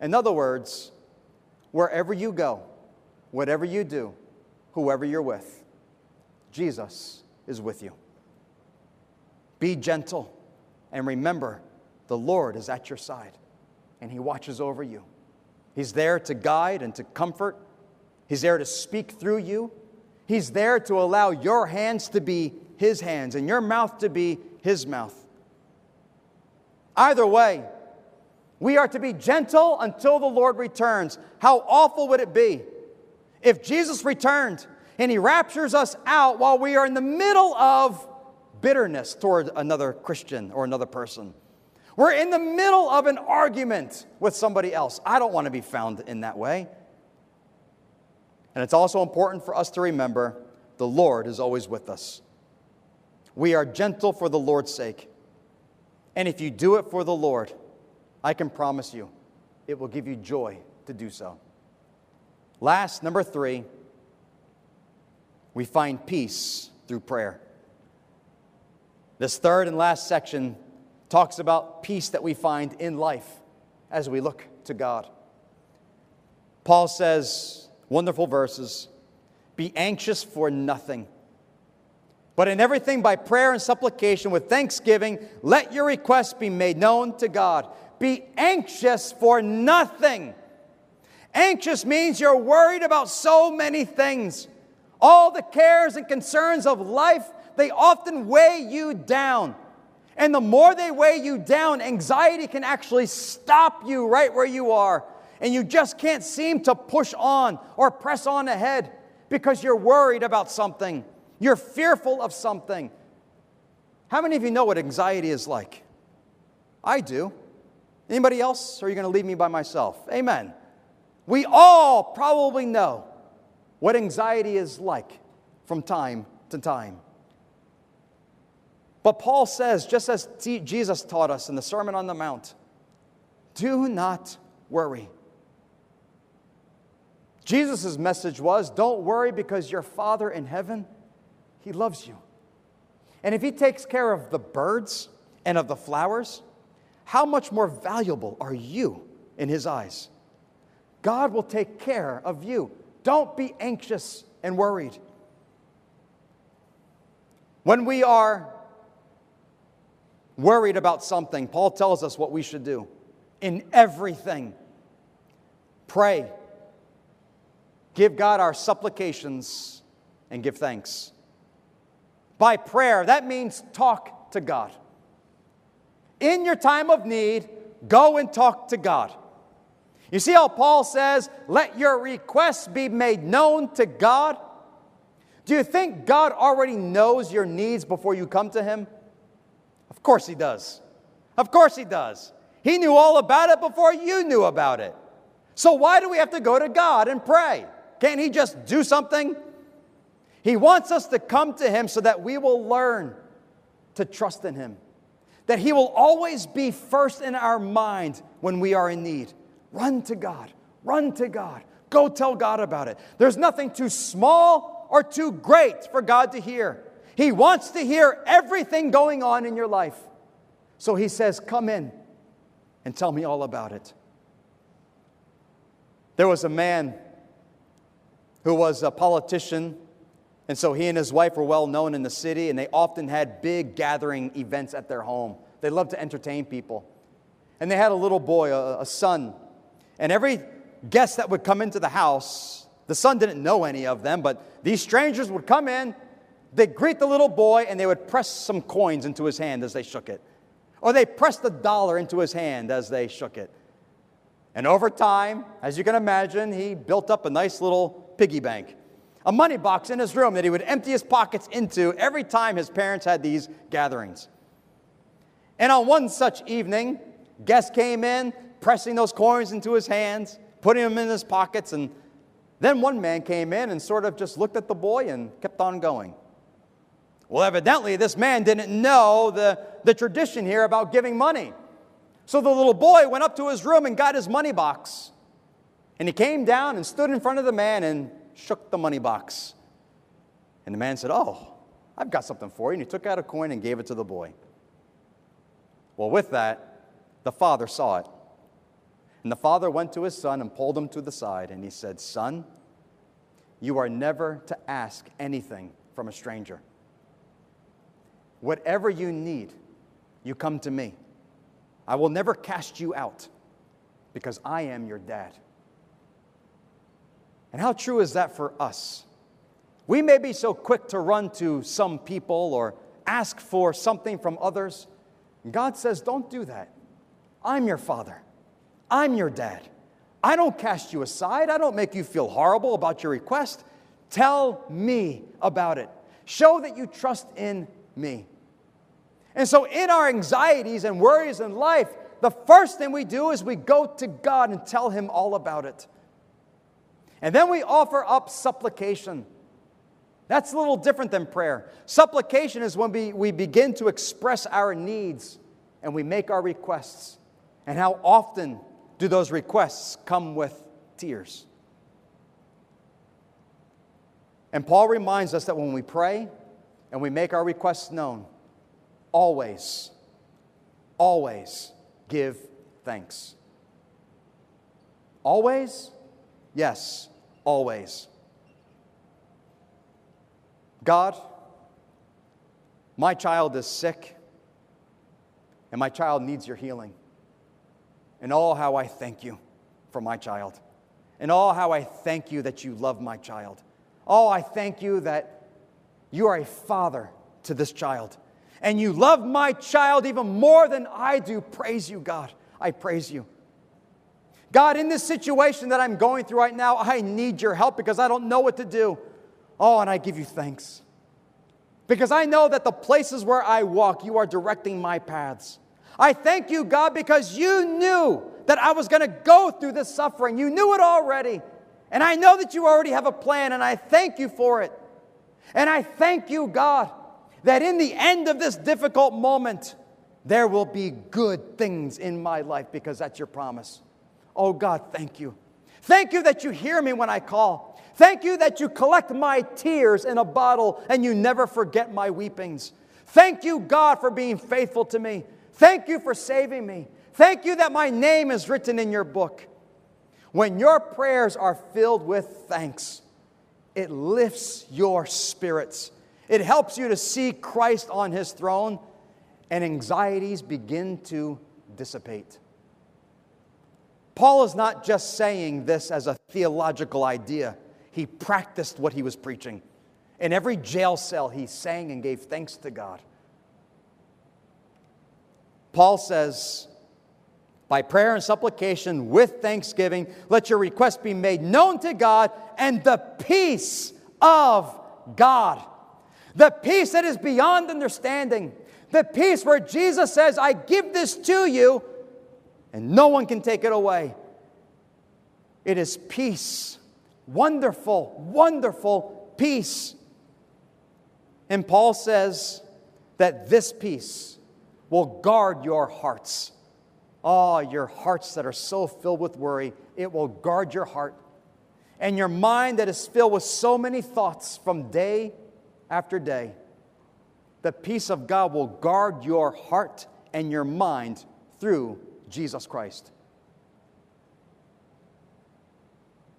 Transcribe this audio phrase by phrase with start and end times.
[0.00, 0.92] In other words,
[1.70, 2.62] wherever you go,
[3.30, 4.14] whatever you do,
[4.72, 5.64] whoever you're with,
[6.52, 7.92] Jesus is with you.
[9.58, 10.32] Be gentle
[10.92, 11.60] and remember
[12.08, 13.32] the Lord is at your side
[14.00, 15.02] and He watches over you.
[15.74, 17.56] He's there to guide and to comfort,
[18.28, 19.72] He's there to speak through you
[20.26, 24.38] He's there to allow your hands to be His hands and your mouth to be
[24.60, 25.14] His mouth.
[26.96, 27.64] Either way,
[28.58, 31.18] we are to be gentle until the Lord returns.
[31.38, 32.62] How awful would it be
[33.42, 34.66] if Jesus returned
[34.98, 38.06] and He raptures us out while we are in the middle of
[38.60, 41.34] bitterness toward another Christian or another person?
[41.96, 45.00] We're in the middle of an argument with somebody else.
[45.04, 46.68] I don't want to be found in that way.
[48.54, 50.36] And it's also important for us to remember
[50.76, 52.20] the Lord is always with us.
[53.34, 55.10] We are gentle for the Lord's sake.
[56.14, 57.52] And if you do it for the Lord,
[58.22, 59.10] I can promise you
[59.66, 61.38] it will give you joy to do so.
[62.60, 63.64] Last, number three,
[65.52, 67.40] we find peace through prayer.
[69.18, 70.56] This third and last section
[71.08, 73.28] talks about peace that we find in life
[73.90, 75.08] as we look to God.
[76.64, 78.88] Paul says, Wonderful verses.
[79.54, 81.06] Be anxious for nothing.
[82.34, 87.16] But in everything, by prayer and supplication with thanksgiving, let your requests be made known
[87.18, 87.66] to God.
[87.98, 90.34] Be anxious for nothing.
[91.32, 94.48] Anxious means you're worried about so many things.
[95.00, 99.54] All the cares and concerns of life, they often weigh you down.
[100.16, 104.72] And the more they weigh you down, anxiety can actually stop you right where you
[104.72, 105.04] are
[105.40, 108.92] and you just can't seem to push on or press on ahead
[109.28, 111.04] because you're worried about something,
[111.38, 112.90] you're fearful of something.
[114.08, 115.82] How many of you know what anxiety is like?
[116.82, 117.32] I do.
[118.08, 118.82] Anybody else?
[118.82, 119.98] Or are you going to leave me by myself?
[120.10, 120.54] Amen.
[121.26, 123.04] We all probably know
[123.80, 125.18] what anxiety is like
[125.64, 127.00] from time to time.
[129.06, 132.54] But Paul says, just as Jesus taught us in the Sermon on the Mount,
[133.54, 134.36] do not
[134.68, 135.08] worry.
[137.44, 140.86] Jesus' message was don't worry because your Father in heaven,
[141.60, 142.18] He loves you.
[143.22, 145.08] And if He takes care of the birds
[145.44, 146.42] and of the flowers,
[147.04, 149.06] how much more valuable are you
[149.38, 150.08] in His eyes?
[151.02, 152.72] God will take care of you.
[153.04, 154.98] Don't be anxious and worried.
[157.62, 158.52] When we are
[160.36, 162.88] worried about something, Paul tells us what we should do
[163.40, 164.54] in everything
[165.88, 166.30] Pray.
[167.94, 169.82] Give God our supplications
[170.30, 171.12] and give thanks.
[172.38, 174.72] By prayer, that means talk to God.
[176.20, 177.48] In your time of need,
[177.88, 179.14] go and talk to God.
[180.10, 184.36] You see how Paul says, let your requests be made known to God?
[185.46, 188.86] Do you think God already knows your needs before you come to Him?
[190.06, 190.80] Course He does.
[191.36, 192.32] Of course He does.
[192.62, 194.94] He knew all about it before you knew about it.
[195.56, 197.66] So why do we have to go to God and pray?
[197.98, 199.34] Can't He just do something?
[200.42, 203.16] He wants us to come to Him so that we will learn
[203.96, 204.76] to trust in Him,
[205.46, 209.32] that He will always be first in our mind when we are in need.
[209.72, 210.52] Run to God.
[210.84, 211.64] Run to God.
[211.90, 212.96] Go tell God about it.
[213.18, 216.84] There's nothing too small or too great for God to hear.
[217.16, 219.96] He wants to hear everything going on in your life.
[220.78, 221.90] So he says, Come in
[222.84, 223.94] and tell me all about it.
[226.16, 226.94] There was a man
[228.44, 229.76] who was a politician,
[230.46, 233.08] and so he and his wife were well known in the city, and they often
[233.08, 235.36] had big gathering events at their home.
[235.62, 236.88] They loved to entertain people.
[237.60, 239.34] And they had a little boy, a, a son,
[239.98, 240.40] and every
[240.88, 244.62] guest that would come into the house, the son didn't know any of them, but
[244.62, 245.94] these strangers would come in,
[246.56, 249.72] they'd greet the little boy, and they would press some coins into his hand as
[249.72, 250.20] they shook it.
[250.80, 253.54] Or they pressed a dollar into his hand as they shook it.
[254.54, 258.74] And over time, as you can imagine, he built up a nice little piggy bank,
[259.26, 262.56] a money box in his room that he would empty his pockets into every time
[262.56, 264.28] his parents had these gatherings.
[265.58, 266.98] And on one such evening,
[267.44, 271.72] guests came in, pressing those coins into his hands, putting them in his pockets.
[271.72, 271.90] And
[272.60, 275.60] then one man came in and sort of just looked at the boy and kept
[275.60, 276.14] on going.
[277.28, 281.52] Well, evidently, this man didn't know the, the tradition here about giving money.
[282.24, 285.10] So the little boy went up to his room and got his money box.
[285.98, 288.98] And he came down and stood in front of the man and shook the money
[288.98, 289.54] box.
[290.66, 291.54] And the man said, Oh,
[291.96, 292.74] I've got something for you.
[292.74, 294.34] And he took out a coin and gave it to the boy.
[295.96, 296.82] Well, with that,
[297.24, 298.06] the father saw it.
[299.22, 301.70] And the father went to his son and pulled him to the side, and he
[301.70, 302.44] said, Son,
[303.60, 306.60] you are never to ask anything from a stranger.
[308.40, 309.52] Whatever you need,
[310.22, 310.94] you come to me.
[311.88, 313.28] I will never cast you out
[314.12, 315.32] because I am your dad.
[317.52, 319.04] And how true is that for us?
[319.86, 322.74] We may be so quick to run to some people or
[323.06, 324.88] ask for something from others.
[325.50, 326.72] God says, Don't do that.
[327.44, 328.20] I'm your father.
[328.90, 329.62] I'm your dad.
[330.22, 331.50] I don't cast you aside.
[331.50, 333.64] I don't make you feel horrible about your request.
[334.10, 335.88] Tell me about it.
[336.24, 338.26] Show that you trust in me.
[339.34, 341.88] And so, in our anxieties and worries in life,
[342.20, 345.64] the first thing we do is we go to God and tell Him all about
[345.64, 345.86] it.
[347.20, 349.26] And then we offer up supplication.
[350.28, 351.70] That's a little different than prayer.
[351.86, 355.38] Supplication is when we, we begin to express our needs
[355.82, 357.18] and we make our requests.
[357.66, 358.60] And how often
[358.98, 360.62] do those requests come with
[360.96, 361.46] tears?
[364.52, 366.28] And Paul reminds us that when we pray
[366.92, 368.26] and we make our requests known,
[369.12, 369.90] always,
[370.98, 371.72] always
[372.08, 372.36] give
[372.84, 373.34] thanks.
[375.22, 375.90] Always?
[376.54, 377.08] Yes,
[377.44, 378.06] always.
[380.84, 381.16] God,
[382.96, 384.16] my child is sick,
[385.72, 386.94] and my child needs your healing.
[388.20, 389.38] And oh, how I thank you
[389.90, 390.58] for my child.
[391.18, 393.62] And oh, how I thank you that you love my child.
[394.06, 395.35] Oh, I thank you that
[396.10, 397.10] you are a father
[397.44, 398.16] to this child.
[398.60, 401.40] And you love my child even more than I do.
[401.40, 402.32] Praise you, God.
[402.60, 403.26] I praise you.
[404.52, 407.98] God, in this situation that I'm going through right now, I need your help because
[407.98, 408.98] I don't know what to do.
[409.60, 410.82] Oh, and I give you thanks.
[411.86, 415.58] Because I know that the places where I walk, you are directing my paths.
[415.98, 419.94] I thank you, God, because you knew that I was going to go through this
[419.94, 420.38] suffering.
[420.38, 421.40] You knew it already.
[421.90, 424.72] And I know that you already have a plan, and I thank you for it.
[425.54, 426.90] And I thank you, God,
[427.44, 429.74] that in the end of this difficult moment,
[430.24, 433.80] there will be good things in my life because that's your promise.
[434.34, 435.36] Oh, God, thank you.
[435.82, 437.80] Thank you that you hear me when I call.
[437.94, 442.10] Thank you that you collect my tears in a bottle and you never forget my
[442.10, 442.72] weepings.
[443.06, 445.24] Thank you, God, for being faithful to me.
[445.54, 446.88] Thank you for saving me.
[447.14, 449.46] Thank you that my name is written in your book.
[450.32, 453.00] When your prayers are filled with thanks,
[453.76, 455.92] it lifts your spirits.
[456.28, 458.80] It helps you to see Christ on his throne,
[459.50, 461.38] and anxieties begin to
[461.76, 462.38] dissipate.
[464.16, 467.56] Paul is not just saying this as a theological idea,
[467.92, 469.62] he practiced what he was preaching.
[470.18, 473.02] In every jail cell, he sang and gave thanks to God.
[475.72, 476.68] Paul says,
[477.68, 482.82] by prayer and supplication with thanksgiving, let your request be made known to God, and
[482.84, 484.78] the peace of
[485.16, 485.64] God,
[486.34, 488.52] the peace that is beyond understanding,
[488.90, 491.82] the peace where Jesus says, I give this to you,
[492.72, 494.14] and no one can take it away.
[495.64, 496.78] It is peace,
[497.26, 499.94] wonderful, wonderful peace.
[501.48, 502.62] And Paul says
[503.18, 504.38] that this peace
[504.88, 506.52] will guard your hearts.
[507.28, 511.16] Oh, your hearts that are so filled with worry, it will guard your heart.
[511.98, 515.32] And your mind that is filled with so many thoughts from day
[515.90, 516.52] after day,
[517.62, 521.24] the peace of God will guard your heart and your mind
[521.58, 521.98] through
[522.28, 523.10] Jesus Christ.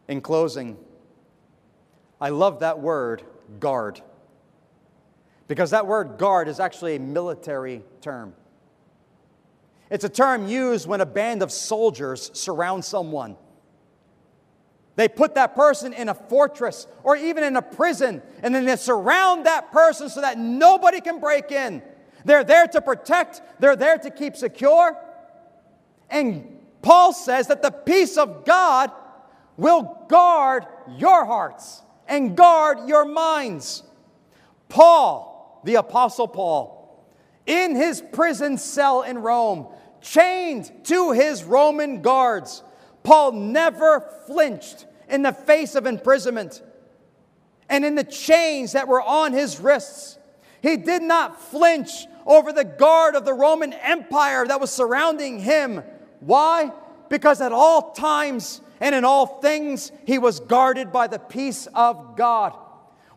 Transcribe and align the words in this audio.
In 0.08 0.22
closing, 0.22 0.78
I 2.22 2.30
love 2.30 2.62
that 2.62 2.80
word, 2.80 3.24
guard. 3.60 4.00
Because 5.50 5.72
that 5.72 5.86
word 5.86 6.18
guard 6.18 6.48
is 6.48 6.62
actually 6.62 6.96
a 6.96 7.00
military 7.00 7.84
term. 8.00 8.34
It's 9.90 10.04
a 10.04 10.10
term 10.10 10.48
used 10.48 10.88
when 10.88 11.02
a 11.02 11.06
band 11.06 11.42
of 11.42 11.52
soldiers 11.52 12.32
surround 12.34 12.84
someone. 12.84 13.38
They 14.96 15.08
put 15.08 15.36
that 15.36 15.56
person 15.56 15.94
in 15.94 16.10
a 16.10 16.14
fortress 16.14 16.88
or 17.04 17.16
even 17.16 17.44
in 17.44 17.56
a 17.56 17.62
prison, 17.62 18.22
and 18.42 18.54
then 18.54 18.66
they 18.66 18.76
surround 18.76 19.46
that 19.46 19.72
person 19.72 20.10
so 20.10 20.22
that 20.22 20.40
nobody 20.40 21.02
can 21.02 21.20
break 21.20 21.52
in. 21.52 21.84
They're 22.26 22.44
there 22.44 22.68
to 22.68 22.82
protect, 22.82 23.42
they're 23.60 23.76
there 23.76 23.98
to 24.00 24.10
keep 24.10 24.36
secure. 24.36 24.98
And 26.10 26.60
Paul 26.82 27.14
says 27.14 27.48
that 27.48 27.62
the 27.62 27.72
peace 27.72 28.18
of 28.18 28.44
God 28.44 28.92
will 29.56 30.06
guard 30.10 30.66
your 30.98 31.26
hearts 31.26 31.84
and 32.08 32.36
guard 32.36 32.88
your 32.88 33.06
minds. 33.06 33.84
Paul, 34.68 35.62
the 35.64 35.76
Apostle 35.76 36.28
Paul, 36.28 36.77
in 37.48 37.76
his 37.76 38.02
prison 38.02 38.58
cell 38.58 39.02
in 39.02 39.18
Rome, 39.20 39.68
chained 40.02 40.72
to 40.86 41.12
his 41.12 41.44
Roman 41.44 42.02
guards, 42.02 42.62
Paul 43.04 43.32
never 43.32 44.02
flinched 44.28 44.86
in 45.10 45.24
the 45.24 45.32
face 45.32 45.74
of 45.76 45.86
imprisonment 45.86 46.62
and 47.70 47.84
in 47.84 47.96
the 47.96 48.04
chains 48.04 48.74
that 48.74 48.88
were 48.88 49.02
on 49.02 49.34
his 49.34 49.60
wrists. 49.60 50.18
He 50.62 50.78
did 50.78 51.02
not 51.02 51.42
flinch 51.42 52.06
over 52.26 52.52
the 52.52 52.66
guard 52.66 53.16
of 53.16 53.26
the 53.26 53.34
Roman 53.34 53.74
Empire 53.74 54.46
that 54.46 54.60
was 54.60 54.72
surrounding 54.72 55.40
him. 55.40 55.84
Why? 56.20 56.72
Because 57.10 57.40
at 57.40 57.54
all 57.54 57.92
times 57.94 58.62
and 58.82 58.94
in 58.94 59.06
all 59.06 59.26
things 59.26 59.92
he 60.06 60.18
was 60.18 60.40
guarded 60.42 60.92
by 60.92 61.08
the 61.08 61.20
peace 61.20 61.68
of 61.74 62.18
God. 62.18 62.58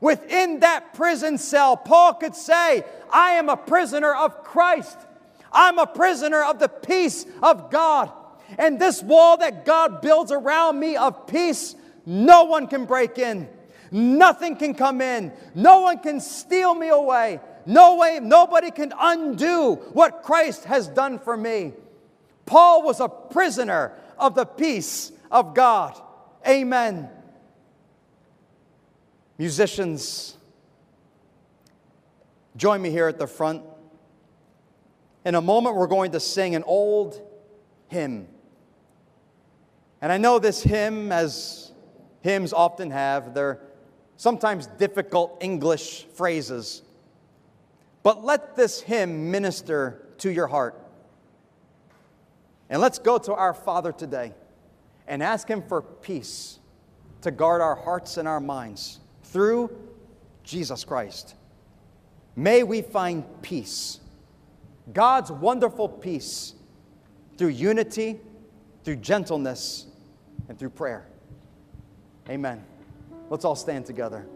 Within 0.00 0.60
that 0.60 0.94
prison 0.94 1.36
cell, 1.38 1.76
Paul 1.76 2.14
could 2.14 2.34
say, 2.34 2.84
I 3.12 3.32
am 3.32 3.48
a 3.48 3.56
prisoner 3.56 4.14
of 4.14 4.44
Christ. 4.44 4.96
I'm 5.52 5.78
a 5.78 5.86
prisoner 5.86 6.42
of 6.42 6.58
the 6.58 6.68
peace 6.68 7.26
of 7.42 7.70
God. 7.70 8.10
And 8.58 8.80
this 8.80 9.02
wall 9.02 9.36
that 9.38 9.64
God 9.64 10.00
builds 10.00 10.32
around 10.32 10.80
me 10.80 10.96
of 10.96 11.26
peace, 11.26 11.74
no 12.06 12.44
one 12.44 12.66
can 12.66 12.86
break 12.86 13.18
in. 13.18 13.48
Nothing 13.92 14.56
can 14.56 14.74
come 14.74 15.00
in. 15.00 15.32
No 15.54 15.80
one 15.80 15.98
can 15.98 16.20
steal 16.20 16.74
me 16.74 16.88
away. 16.88 17.40
No 17.66 17.96
way, 17.96 18.20
nobody 18.22 18.70
can 18.70 18.92
undo 18.98 19.74
what 19.92 20.22
Christ 20.22 20.64
has 20.64 20.88
done 20.88 21.18
for 21.18 21.36
me. 21.36 21.72
Paul 22.46 22.82
was 22.82 23.00
a 23.00 23.08
prisoner 23.08 23.92
of 24.18 24.34
the 24.34 24.46
peace 24.46 25.12
of 25.30 25.54
God. 25.54 26.00
Amen. 26.48 27.08
Musicians, 29.40 30.36
join 32.58 32.82
me 32.82 32.90
here 32.90 33.08
at 33.08 33.18
the 33.18 33.26
front. 33.26 33.62
In 35.24 35.34
a 35.34 35.40
moment, 35.40 35.76
we're 35.76 35.86
going 35.86 36.10
to 36.10 36.20
sing 36.20 36.54
an 36.54 36.62
old 36.64 37.18
hymn. 37.88 38.28
And 40.02 40.12
I 40.12 40.18
know 40.18 40.38
this 40.40 40.62
hymn, 40.62 41.10
as 41.10 41.72
hymns 42.20 42.52
often 42.52 42.90
have, 42.90 43.32
they're 43.32 43.62
sometimes 44.18 44.66
difficult 44.66 45.38
English 45.40 46.04
phrases. 46.12 46.82
But 48.02 48.22
let 48.22 48.56
this 48.56 48.82
hymn 48.82 49.30
minister 49.30 50.06
to 50.18 50.30
your 50.30 50.48
heart. 50.48 50.78
And 52.68 52.82
let's 52.82 52.98
go 52.98 53.16
to 53.16 53.32
our 53.32 53.54
Father 53.54 53.90
today 53.90 54.34
and 55.08 55.22
ask 55.22 55.48
Him 55.48 55.62
for 55.62 55.80
peace 55.80 56.58
to 57.22 57.30
guard 57.30 57.62
our 57.62 57.76
hearts 57.76 58.18
and 58.18 58.28
our 58.28 58.38
minds 58.38 59.00
through 59.32 59.70
Jesus 60.44 60.84
Christ. 60.84 61.34
May 62.36 62.62
we 62.62 62.82
find 62.82 63.24
peace, 63.42 64.00
God's 64.92 65.30
wonderful 65.30 65.88
peace, 65.88 66.54
through 67.36 67.48
unity, 67.48 68.18
through 68.84 68.96
gentleness, 68.96 69.86
and 70.48 70.58
through 70.58 70.70
prayer. 70.70 71.06
Amen. 72.28 72.64
Let's 73.28 73.44
all 73.44 73.56
stand 73.56 73.86
together. 73.86 74.26